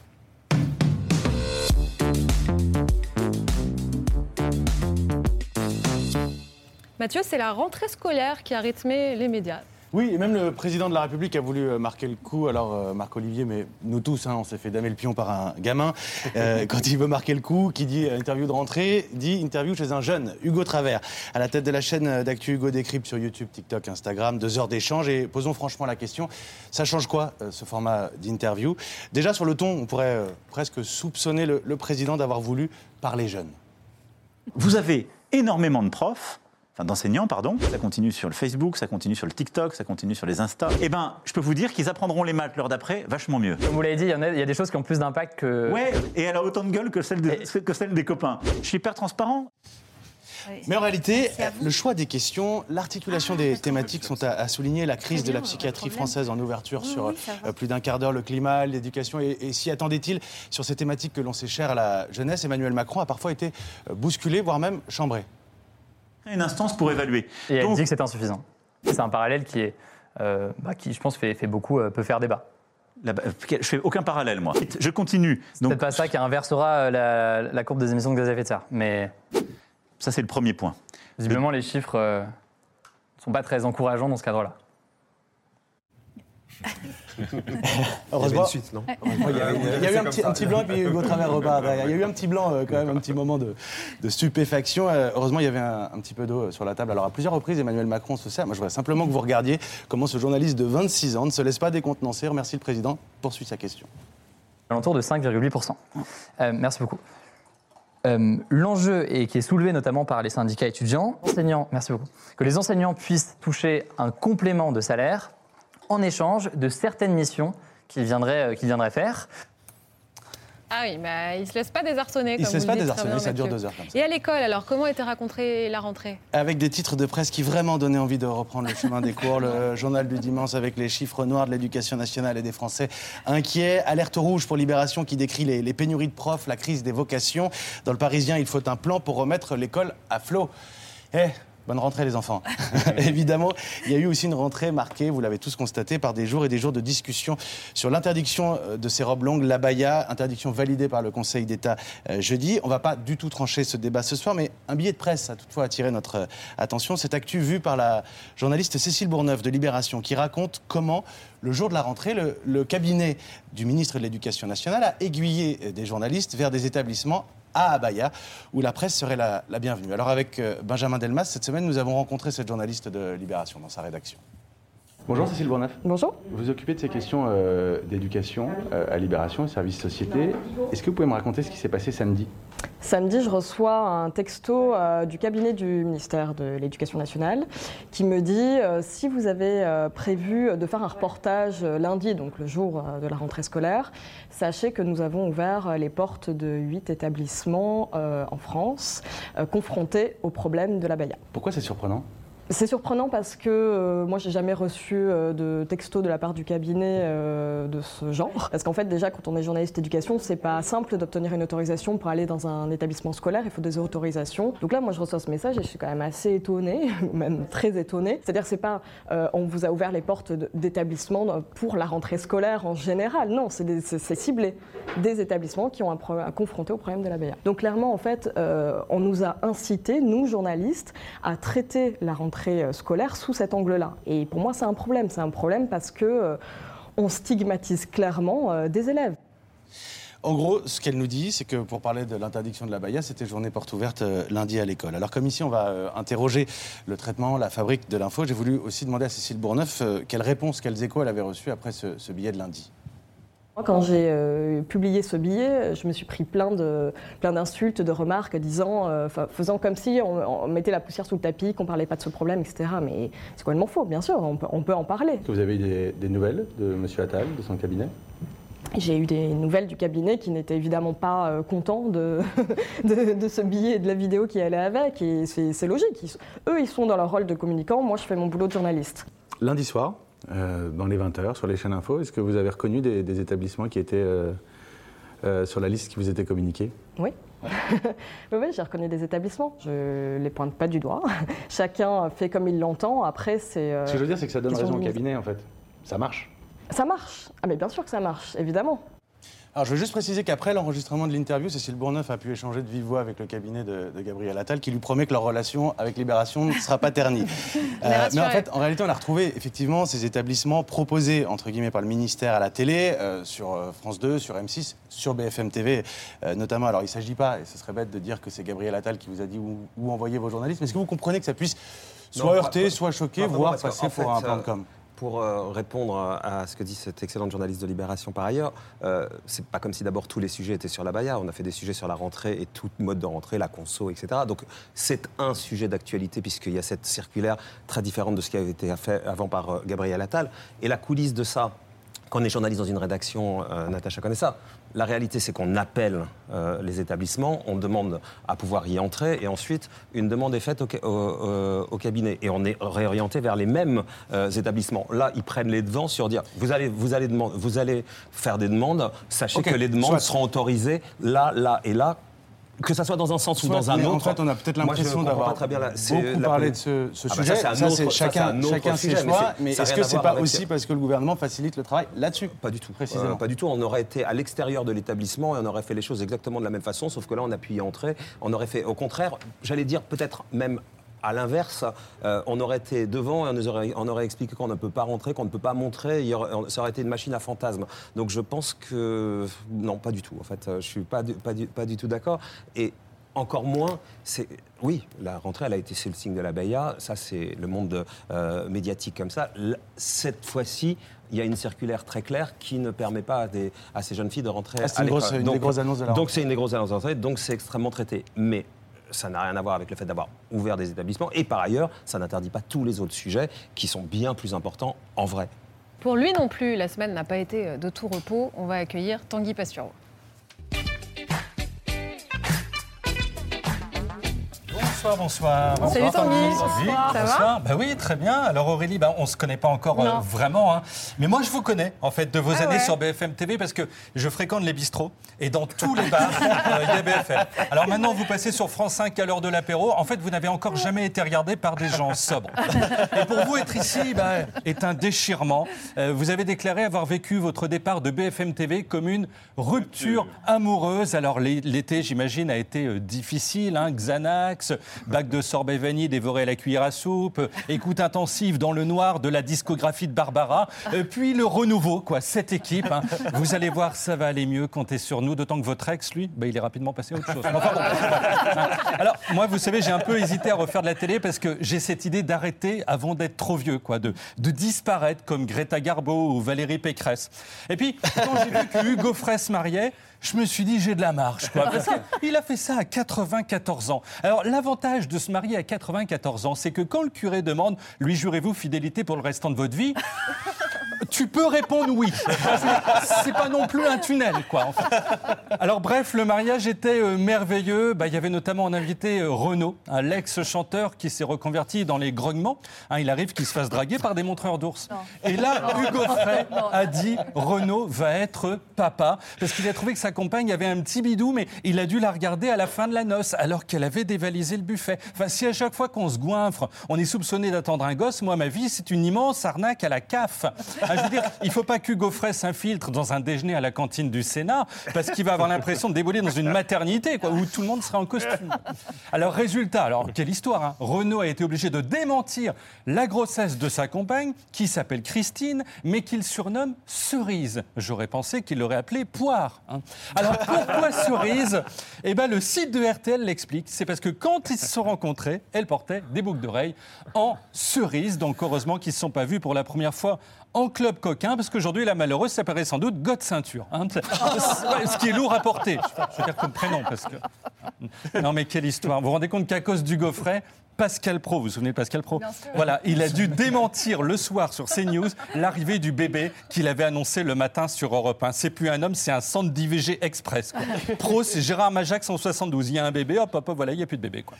[6.99, 9.61] Mathieu, c'est la rentrée scolaire qui a rythmé les médias.
[9.93, 12.47] Oui, et même le président de la République a voulu euh, marquer le coup.
[12.47, 15.53] Alors, euh, Marc-Olivier, mais nous tous, hein, on s'est fait damer le pion par un
[15.59, 15.93] gamin.
[16.35, 19.91] Euh, quand il veut marquer le coup, qui dit interview de rentrée, dit interview chez
[19.91, 20.99] un jeune, Hugo Travers,
[21.33, 24.39] à la tête de la chaîne d'actu Hugo Décrypte sur YouTube, TikTok, Instagram.
[24.39, 25.09] Deux heures d'échange.
[25.09, 26.27] Et posons franchement la question
[26.71, 28.75] ça change quoi, ce format d'interview?
[29.11, 32.71] Déjà, sur le ton, on pourrait presque soupçonner le, le président d'avoir voulu
[33.01, 33.49] parler jeune.
[34.55, 36.39] Vous avez énormément de profs
[36.73, 37.57] enfin d'enseignants, pardon.
[37.71, 40.69] Ça continue sur le Facebook, ça continue sur le TikTok, ça continue sur les Insta.
[40.81, 43.55] Eh ben, je peux vous dire qu'ils apprendront les maths l'heure d'après vachement mieux.
[43.57, 44.99] Comme vous l'avez dit, il y, a, il y, a des choses qui ont plus
[44.99, 45.71] d'impact que.
[45.71, 48.39] Ouais, et elle a autant de gueule que celle, que celle des copains.
[48.61, 49.51] Je suis hyper transparent.
[50.67, 51.29] Mais en réalité,
[51.61, 54.85] le choix des questions, l'articulation des thématiques sont à, souligner.
[54.85, 57.13] La crise de la psychiatrie française en ouverture sur
[57.45, 59.19] euh, plus d'un quart d'heure, le climat, l'éducation.
[59.19, 60.19] Et, et s'y attendait-il
[60.49, 63.53] sur ces thématiques que l'on sait chères à la jeunesse Emmanuel Macron a parfois été
[63.89, 65.23] euh, bousculé, voire même chambré
[66.31, 67.27] une instance pour évaluer.
[67.49, 68.43] Et elle dit que c'est insuffisant.
[68.83, 69.75] C'est un parallèle qui, est,
[70.19, 72.45] euh, bah, qui je pense, fait, fait beaucoup, euh, peut faire débat.
[73.03, 73.13] Là,
[73.49, 74.53] je fais aucun parallèle, moi.
[74.79, 75.41] Je continue.
[75.53, 78.43] C'est peut-être pas ça qui inversera euh, la, courbe des émissions de gaz à effet
[78.43, 79.11] de serre, mais...
[79.99, 80.75] Ça, c'est le premier point.
[81.17, 84.55] Visiblement, les chiffres ne sont pas très encourageants dans ce cadre-là.
[88.11, 88.45] Heureusement.
[88.53, 91.95] Il y a, eu un petit, blanc et puis Hugo Travers repart Il y a
[91.97, 93.55] eu un petit blanc, euh, quand même, un petit moment de,
[94.09, 94.89] stupéfaction.
[94.89, 96.91] Euh, heureusement, il y avait un, petit peu d'eau sur la table.
[96.91, 98.45] Alors, à plusieurs reprises, Emmanuel Macron se sert.
[98.45, 101.41] Moi, je voudrais simplement que vous regardiez comment ce journaliste de 26 ans ne se
[101.41, 102.27] laisse pas décontenancer.
[102.27, 102.97] Remercie le président.
[103.21, 103.87] Poursuit sa question.
[104.69, 105.71] Alentour de 5,8%.
[106.41, 106.97] Euh, merci beaucoup.
[108.49, 112.57] L'enjeu, et qui est soulevé notamment par les syndicats étudiants, enseignants, merci beaucoup, que les
[112.57, 115.31] enseignants puissent toucher un complément de salaire
[115.89, 117.53] en échange de certaines missions
[117.87, 119.27] qu'il viendrait, euh, viendrait faire.
[120.75, 122.35] Ah oui, mais il ne se laisse pas désarçonner.
[122.39, 123.73] Il ne se laisse pas désarçonner, ça dure deux heures.
[123.93, 126.17] Et à l'école, alors, comment était racontée la rentrée?
[126.31, 129.39] Avec des titres de presse qui vraiment donnaient envie de reprendre le chemin des cours.
[129.39, 132.89] Le journal du dimanche avec les chiffres noirs de l'éducation nationale et des Français
[133.27, 133.83] inquiets.
[133.85, 137.51] Alerte rouge pour Libération qui décrit les, pénuries de profs, la crise des vocations.
[137.85, 140.49] Dans le Parisien, il faut un plan pour remettre l'école à flot.
[141.13, 141.27] Eh,
[141.65, 142.43] Bonne rentrée les enfants.
[142.97, 143.53] Évidemment,
[143.85, 146.43] il y a eu aussi une rentrée marquée, vous l'avez tous constaté, par des jours
[146.43, 147.37] et des jours de discussion
[147.73, 151.77] sur l'interdiction euh, de ces robes longues, l'abaya, interdiction validée par le Conseil d'État
[152.09, 152.59] euh, jeudi.
[152.63, 154.97] On ne va pas du tout trancher ce débat ce soir, mais un billet de
[154.97, 156.25] presse a toutefois attiré notre euh,
[156.57, 156.97] attention.
[156.97, 158.03] Cette actu vue par la
[158.35, 161.05] journaliste Cécile Bourneuf de Libération, qui raconte comment,
[161.39, 163.17] le jour de la rentrée, le, le cabinet
[163.53, 168.11] du ministre de l'Éducation nationale a aiguillé des journalistes vers des établissements à Abaya,
[168.53, 169.93] où la presse serait la, bienvenue.
[169.93, 173.69] Alors avec euh, Benjamin Delmas, cette semaine, nous avons rencontré cette journaliste de Libération dans
[173.69, 174.19] sa rédaction.
[175.05, 175.77] Bonjour Cécile Bourneuf.
[175.83, 176.15] Bonjour.
[176.31, 180.29] Vous vous occupez de ces questions euh, d'éducation euh, à Libération et service société.
[180.71, 182.25] Est-ce que vous pouvez me raconter ce qui s'est passé samedi?
[182.83, 184.73] Samedi, je reçois un texto
[185.07, 187.45] du cabinet du ministère de l'Éducation nationale
[187.91, 192.83] qui me dit si vous avez prévu de faire un reportage lundi, donc le jour
[193.01, 193.91] de la rentrée scolaire,
[194.33, 199.03] Sachez que nous avons ouvert euh, les portes de huit établissements euh, en France
[199.37, 201.17] euh, confrontés au problème de la baya.
[201.31, 202.03] Pourquoi c'est surprenant?
[202.49, 206.33] C'est surprenant parce que euh, moi, j'ai jamais reçu euh, de texto de la part
[206.33, 208.49] du cabinet euh, de ce genre.
[208.51, 211.97] Parce qu'en fait, déjà, quand on est journaliste éducation, c'est pas simple d'obtenir une autorisation
[211.97, 213.43] pour aller dans un établissement scolaire.
[213.45, 214.53] Il faut des autorisations.
[214.59, 217.47] Donc là, moi, je reçois ce message et je suis quand même assez étonnée, même
[217.47, 218.19] très étonnée.
[218.21, 218.81] C'est-à-dire, c'est pas
[219.11, 223.29] euh, on vous a ouvert les portes d'établissements pour la rentrée scolaire en général.
[223.29, 224.55] Non, c'est ciblé
[224.97, 227.35] des établissements qui ont un problème, confronté au problème de la BA.
[227.45, 228.29] Donc clairement, en fait,
[228.89, 233.95] on nous a incité, nous journalistes, à traiter la rentrée euh, scolaire sous cet angle-là.
[234.05, 235.09] Et pour moi, c'est un problème.
[235.09, 236.37] C'est un problème parce que euh,
[236.97, 239.15] on stigmatise clairement euh, des élèves.
[240.21, 243.01] En gros, ce qu'elle nous dit, c'est que pour parler de l'interdiction de la baya,
[243.01, 244.95] c'était journée porte ouverte lundi à l'école.
[244.95, 246.47] Alors comme ici, on va interroger
[246.85, 250.21] le traitement, la fabrique de l'info, j'ai voulu aussi demander à Cécile Bourneuf euh, quelle
[250.21, 252.71] réponse, quels échos elle avait reçus après ce billet de lundi.
[253.55, 257.83] Moi, quand j'ai euh, publié ce billet, je me suis pris plein de plein d'insultes,
[257.83, 261.53] de remarques disant, euh, faisant comme si on, on mettait la poussière sous le tapis,
[261.53, 262.65] qu'on parlait pas de ce problème, etc.
[262.81, 265.13] Mais c'est complètement faux, bien sûr, on peut, on peut en parler.
[265.13, 266.87] Est-ce que vous avez eu des, des nouvelles de M.
[266.97, 267.87] Attal, de son cabinet?
[268.75, 272.21] J'ai eu des nouvelles du cabinet qui n'étaient évidemment pas euh, contents de,
[272.83, 274.99] de, de ce billet et de la vidéo qui allait avec.
[275.03, 276.01] Et c'est logique.
[276.01, 277.83] Ils eux, ils sont dans leur rôle de communicant.
[277.83, 279.05] Moi, je fais mon boulot de journaliste.
[279.41, 279.93] Lundi soir,
[280.31, 283.19] euh, dans les 20h, sur les chaînes info, est-ce que vous avez reconnu des, des
[283.19, 284.31] établissements qui étaient euh,
[285.23, 286.71] euh, sur la liste qui vous était communiquée?
[286.99, 287.09] Oui.
[287.43, 289.55] oui, oui, j'ai reconnu des établissements.
[289.59, 291.01] Je les pointe pas du doigt.
[291.49, 293.03] Chacun fait comme il l'entend.
[293.03, 293.73] Après, c'est.
[293.73, 295.37] euh, Ce que je veux dire, c'est que ça donne raison au cabinet, en fait.
[295.83, 296.29] Ça marche.
[296.69, 297.29] Ça marche.
[297.41, 298.81] Ah, mais bien sûr que ça marche, évidemment.
[299.55, 302.67] Alors, je veux juste préciser qu'après l'enregistrement de l'interview, Cécile Bourneuf a pu échanger de
[302.67, 305.75] vive voix avec le cabinet de, de Gabriel Attal, qui lui promet que leur relation
[305.77, 307.25] avec Libération ne sera pas ternie.
[307.83, 311.69] Euh, mais en fait, en réalité, on a retrouvé effectivement ces établissements proposés, entre guillemets,
[311.69, 315.51] par le ministère à la télé, euh, sur euh, France 2, sur M6, sur BFM
[315.51, 315.83] TV,
[316.23, 316.67] euh, notamment.
[316.67, 318.97] Alors, il ne s'agit pas, et ce serait bête de dire que c'est Gabriel Attal
[318.97, 321.25] qui vous a dit où, où envoyer vos journalistes, mais est-ce que vous comprenez que
[321.25, 321.57] ça puisse
[322.09, 324.63] soit heurter, pas- soit choquer, voire passer pour fait, un plan de com?
[325.03, 328.53] Pour euh, répondre à ce que dit cette excellente journaliste de Libération par ailleurs,
[328.85, 331.19] euh, c'est pas comme si d'abord tous les sujets étaient sur la Baïa.
[331.19, 333.89] On a fait des sujets sur la rentrée et tout mode de rentrée, la conso,
[333.89, 334.21] etc.
[334.25, 334.43] Donc
[334.73, 337.35] c'est un sujet d'actualité puisqu'il y a cette circulaire
[337.67, 340.31] très différente de ce qui avait été fait avant par euh, Gabriel Attal.
[340.61, 341.51] Et la coulisse de ça,
[342.13, 344.37] quand on est journaliste dans une rédaction, euh, Natacha connaît ça.
[344.75, 349.27] La réalité, c'est qu'on appelle euh, les établissements, on demande à pouvoir y entrer, et
[349.27, 352.19] ensuite, une demande est faite au, ca- au- au- au cabinet.
[352.21, 353.81] Et on est réorienté vers les mêmes
[354.13, 354.85] euh, établissements.
[354.91, 358.37] Là, ils prennent les devants sur dire vous allez, vous allez, demand- vous allez faire
[358.37, 359.99] des demandes, sachez que les demandes soit.
[359.99, 361.97] seront autorisées là, là et là.
[362.61, 363.95] Que ça soit dans un sens ou dans un autre.
[363.95, 367.35] en fait, on a peut-être l'impression d'avoir beaucoup la parlé de ce, ce Ah sujet.
[367.35, 369.33] c'est Ça, chacun, chacun ses sujet, choix.
[369.37, 372.29] c'est- Mais est-ce que c'est pas aussi parce que le gouvernement facilite le travail là-dessus
[372.41, 372.71] Pas du tout.
[372.73, 373.11] Précisément.
[373.11, 373.47] Euh, pas du tout.
[373.47, 376.43] On aurait été à l'extérieur de l'établissement et on aurait fait les choses exactement de
[376.45, 377.95] la même façon, sauf que là, on a pu y entrer.
[378.21, 380.59] On aurait fait, au contraire, j'allais dire peut-être même
[381.03, 381.65] à l'inverse,
[382.05, 384.69] euh, on aurait été devant et on, nous aurait, on aurait expliqué qu'on ne peut
[384.69, 386.01] pas rentrer, qu'on ne peut pas montrer.
[386.01, 387.65] il y aurait- ça aurait été une machine à fantasmes.
[387.95, 390.15] Donc je pense que non, pas du tout.
[390.19, 392.19] En fait, Euh, je suis pas du, pas du, pas du tout d'accord.
[392.55, 392.73] Et
[393.15, 394.27] encore moins, c'est
[394.63, 396.75] oui, la rentrée, elle a été c'est le signe de la Baïa.
[396.79, 399.29] Ça, c'est le monde euh, médiatique comme ça.
[399.75, 400.77] Cette fois-ci,
[401.11, 403.93] il y a une circulaire très claire qui ne permet pas à, des- à ces
[403.93, 405.09] jeunes filles de rentrer Ah, c'est à une l'école.
[405.11, 406.13] une des Donc- grosses annonces de la Donc rentrée.
[406.13, 408.03] c'est une des grosses annonces de la rentrée, donc c'est extrêmement traité.
[408.15, 408.45] Mais
[408.95, 411.11] ça n'a rien à voir avec le fait d'avoir ouvert des établissements.
[411.11, 414.75] Et par ailleurs, ça n'interdit pas tous les autres sujets qui sont bien plus importants
[414.95, 415.27] en vrai.
[415.79, 418.31] Pour lui non plus, la semaine n'a pas été de tout repos.
[418.37, 419.71] On va accueillir Tanguy Pastureau.
[424.83, 425.57] Bonsoir, bonsoir.
[425.71, 426.15] Salut bonsoir, Tanguy.
[426.35, 426.91] Salut, Bonsoir.
[426.93, 427.39] Ça va.
[427.39, 428.13] Bah oui, très bien.
[428.21, 430.53] Alors Aurélie, bah, on ne se connaît pas encore euh, vraiment.
[430.53, 430.61] hein.
[430.99, 432.59] Mais moi, je vous connais, en fait, de vos Ah années ouais.
[432.59, 436.57] sur BFM TV parce que je fréquente les bistrots et dans tous les bars, euh,
[436.63, 437.25] il y a BFM.
[437.49, 439.71] Alors maintenant, vous passez sur France 5 à l'heure de l'apéro.
[439.71, 442.29] En fait, vous n'avez encore jamais été regardé par des gens sobres.
[443.01, 445.47] Et pour vous, être ici bah, est un déchirement.
[445.77, 449.07] Euh, vous avez déclaré avoir vécu votre départ de BFM TV comme une
[449.37, 450.93] rupture amoureuse.
[450.95, 453.55] Alors l'é- l'été, j'imagine, a été difficile.
[453.55, 454.51] Hein, Xanax,
[454.87, 458.99] bac de sorbet vanille dévoré à la cuillère à soupe, écoute intensive dans le noir
[458.99, 462.71] de la discographie de Barbara, euh, puis le renouveau, quoi, cette équipe.
[462.71, 462.81] hein.
[463.13, 466.09] Vous allez voir, ça va aller mieux, comptez sur nous, d'autant que votre ex, lui,
[466.15, 467.23] bah, il est rapidement passé à autre chose.
[468.79, 471.37] Alors, moi, vous savez, j'ai un peu hésité à refaire de la télé parce que
[471.41, 476.11] j'ai cette idée d'arrêter avant d'être trop vieux, quoi, de, de disparaître comme Greta Garbo
[476.11, 477.09] ou Valérie Pécresse.
[477.49, 479.73] Et puis, quand j'ai vu que Hugo Frey se mariait,
[480.03, 481.49] je me suis dit, j'ai de la marge, quoi.
[481.49, 481.67] Parce
[481.99, 483.81] qu'il a fait ça à 94 ans.
[484.03, 487.95] Alors, l'avantage de se marier à 94 ans, c'est que quand le curé demande, lui
[487.95, 489.73] jurez-vous fidélité pour le restant de votre vie?
[490.89, 491.91] Tu peux répondre oui.
[493.03, 494.45] C'est pas non plus un tunnel, quoi.
[494.45, 494.53] en.
[495.39, 497.73] Alors bref, le mariage était euh, merveilleux.
[497.73, 501.77] Bah, Il y avait notamment un invité euh, Renaud, un l'ex-chanteur qui s'est reconverti dans
[501.77, 502.37] les grognements.
[502.69, 504.69] Hein, il arrive qu'il se fasse draguer par des montreurs d'ours.
[505.03, 509.79] Et là, Hugo Frey a dit Renaud va être papa parce qu'il a trouvé que
[509.79, 512.67] sa compagne avait un petit bidou, mais il a dû la regarder à la fin
[512.67, 514.79] de la noce alors qu'elle avait dévalisé le buffet.
[514.93, 518.15] Enfin, si à chaque fois qu'on se goinfre, on est soupçonné d'attendre un gosse, moi,
[518.15, 520.25] ma vie, c'est une immense arnaque à la CAF.
[520.73, 523.41] Ah, je veux dire, il ne faut pas qu'Hugo Frey s'infiltre dans un déjeuner à
[523.41, 527.25] la cantine du Sénat parce qu'il va avoir l'impression de déboler dans une maternité où
[527.27, 528.33] tout le monde sera en costume.
[528.91, 530.55] Alors, résultat, alors quelle histoire hein.
[530.59, 532.33] Renaud a été obligé de démentir
[532.65, 537.43] la grossesse de sa compagne qui s'appelle Christine, mais qu'il surnomme Cerise.
[537.55, 539.43] J'aurais pensé qu'il l'aurait appelée Poire.
[539.49, 539.61] hein.
[539.95, 541.43] Alors, pourquoi Cerise?
[541.83, 543.45] Eh bien, le site de RTL l'explique.
[543.47, 546.55] C'est parce que quand ils se sont rencontrés, elle portait des boucles d'oreilles
[546.95, 547.99] en cerise.
[547.99, 549.99] Donc, heureusement qu'ils ne se sont pas vus pour la première fois
[550.33, 553.45] en club coquin, parce qu'aujourd'hui, la malheureuse s'apparaît sans doute God Ceinture.
[553.51, 553.67] hein.
[554.65, 555.59] Ce qui est lourd à porter.
[555.91, 557.99] Je veux dire comme prénom, parce que.
[558.01, 558.79] Non, mais quelle histoire.
[558.81, 560.23] Vous vous rendez compte qu'à cause du Gaufret,
[560.57, 561.99] Pascal Pro, vous vous souvenez de Pascal Pro
[562.35, 567.03] Voilà, il a dû démentir le soir sur CNews l'arrivée du bébé qu'il avait annoncé
[567.03, 568.11] le matin sur Europe 1.
[568.11, 570.31] C'est plus un homme, c'est un centre d'IVG express.
[570.31, 570.41] quoi.
[570.77, 572.49] Pro, c'est Gérard Majax en 72.
[572.49, 574.03] Il y a un bébé, hop, hop, hop, voilà, il n'y a plus de bébé.
[574.03, 574.17] Quoi.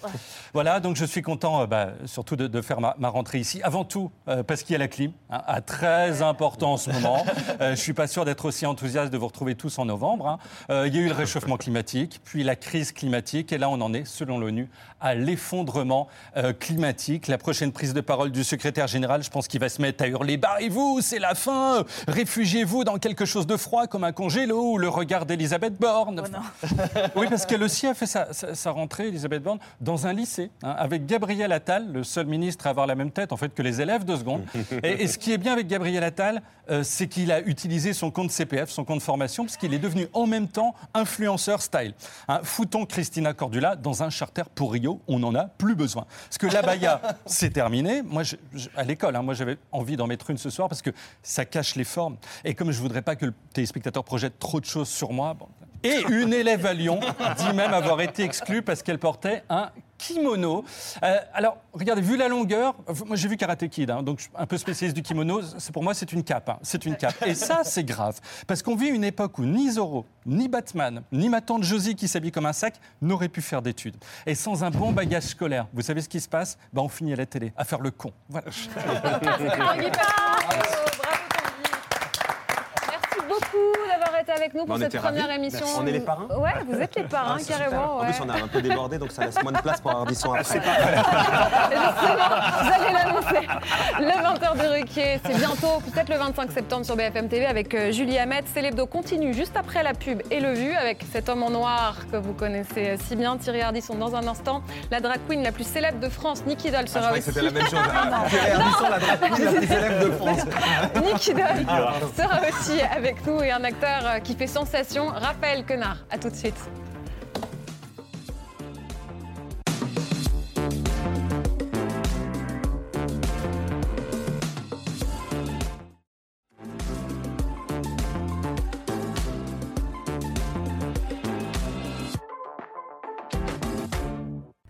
[0.53, 3.61] Voilà, donc je suis content euh, bah, surtout de, de faire ma, ma rentrée ici.
[3.63, 6.89] Avant tout, euh, parce qu'il y a la clim, hein, à très important en ce
[6.91, 7.25] moment.
[7.61, 10.27] Euh, je ne suis pas sûr d'être aussi enthousiaste de vous retrouver tous en novembre.
[10.27, 10.37] hein.
[10.71, 13.79] Euh, il y a eu le réchauffement climatique, puis la crise climatique, et là on
[13.81, 14.69] en est, selon l'ONU,
[15.03, 17.27] à l'effondrement euh, climatique.
[17.27, 20.07] La prochaine prise de parole du secrétaire général, je pense qu'il va se mettre à
[20.07, 24.77] hurler Barrez-vous, c'est la fin Réfugiez-vous dans quelque chose de froid comme un congélo ou
[24.77, 26.23] le regard d'Elisabeth Borne.
[27.15, 30.49] oui, parce qu'elle aussi a fait sa, sa- sa rentrée, Elisabeth Borne, dans un lycée,
[30.63, 33.61] hein, avec Gabriel Attal, le seul ministre à avoir la même tête en fait que
[33.61, 34.43] les élèves de seconde.
[34.83, 38.09] Et, et ce qui est bien avec Gabriel Attal, euh, c'est qu'il a utilisé son
[38.09, 41.93] compte CPF, son compte formation, parce qu'il est devenu en même temps influenceur style.
[42.29, 46.05] Hein, foutons Christina Cordula dans un charter pour Rio, on n'en a plus besoin.
[46.25, 48.01] Parce que l'abaya, c'est terminé.
[48.01, 50.81] Moi, je- je- à l'école, hein, moi j'avais envie d'en mettre une ce soir parce
[50.81, 50.89] que
[51.21, 52.17] ça cache les formes.
[52.43, 55.47] Et comme je voudrais pas que le téléspectateur projette trop de choses sur moi, bon,
[55.83, 56.99] et une élève à Lyon
[57.37, 60.65] dit même avoir été exclue parce qu'elle portait un kimono.
[61.01, 62.75] Euh, alors, regardez, vu la longueur,
[63.05, 66.11] moi j'ai vu Karate Kid, hein, donc un peu spécialiste du kimono, pour moi c'est
[66.11, 67.15] une cape, hein, c'est une cape.
[67.25, 71.29] Et ça, c'est grave, parce qu'on vit une époque où ni Zorro, ni Batman, ni
[71.29, 73.95] ma tante Josie qui s'habille comme un sac n'auraient pu faire d'études.
[74.25, 76.57] Et sans un bon bagage scolaire, vous savez ce qui se passe?
[76.73, 78.11] Ben, On finit à la télé, à faire le con.
[78.29, 78.47] Voilà.
[78.51, 80.39] Tanguy Parra.
[80.49, 80.63] Bravo,
[81.01, 81.21] Tanguy.
[82.89, 85.35] Merci beaucoup d'avoir été avec nous Bah, pour on cette première ravis.
[85.39, 85.59] émission.
[85.65, 85.79] Merci.
[85.81, 87.97] On est les parrains Ouais, vous êtes les parrains, Ah, c'est carrément.
[87.97, 88.05] En ouais.
[88.07, 90.15] plus, on a un peu débordé, donc ça laisse moins de place pour avoir du
[90.15, 90.59] son après.
[92.63, 93.47] Vous allez l'annoncer.
[93.99, 97.91] Le 20h de Ruquier, c'est bientôt, peut-être le 25 septembre sur BFM TV avec euh,
[97.91, 98.43] Julie Hamet.
[98.53, 102.17] Célébdo continue juste après la pub et le vu avec cet homme en noir que
[102.17, 104.61] vous connaissez euh, si bien, Thierry Ardisson, dans un instant.
[104.91, 107.21] La drag queen la plus célèbre de France, Nikki Doll, Ah, je sera aussi.
[107.21, 107.79] c'était la même chose.
[108.29, 110.45] Thierry Ardisson, la drag queen la plus célèbre de France.
[110.45, 113.12] Doll Ah, sera aussi avec
[113.43, 115.97] et un acteur euh, qui fait sensation, Raphaël Quenard.
[116.09, 116.57] À tout de suite.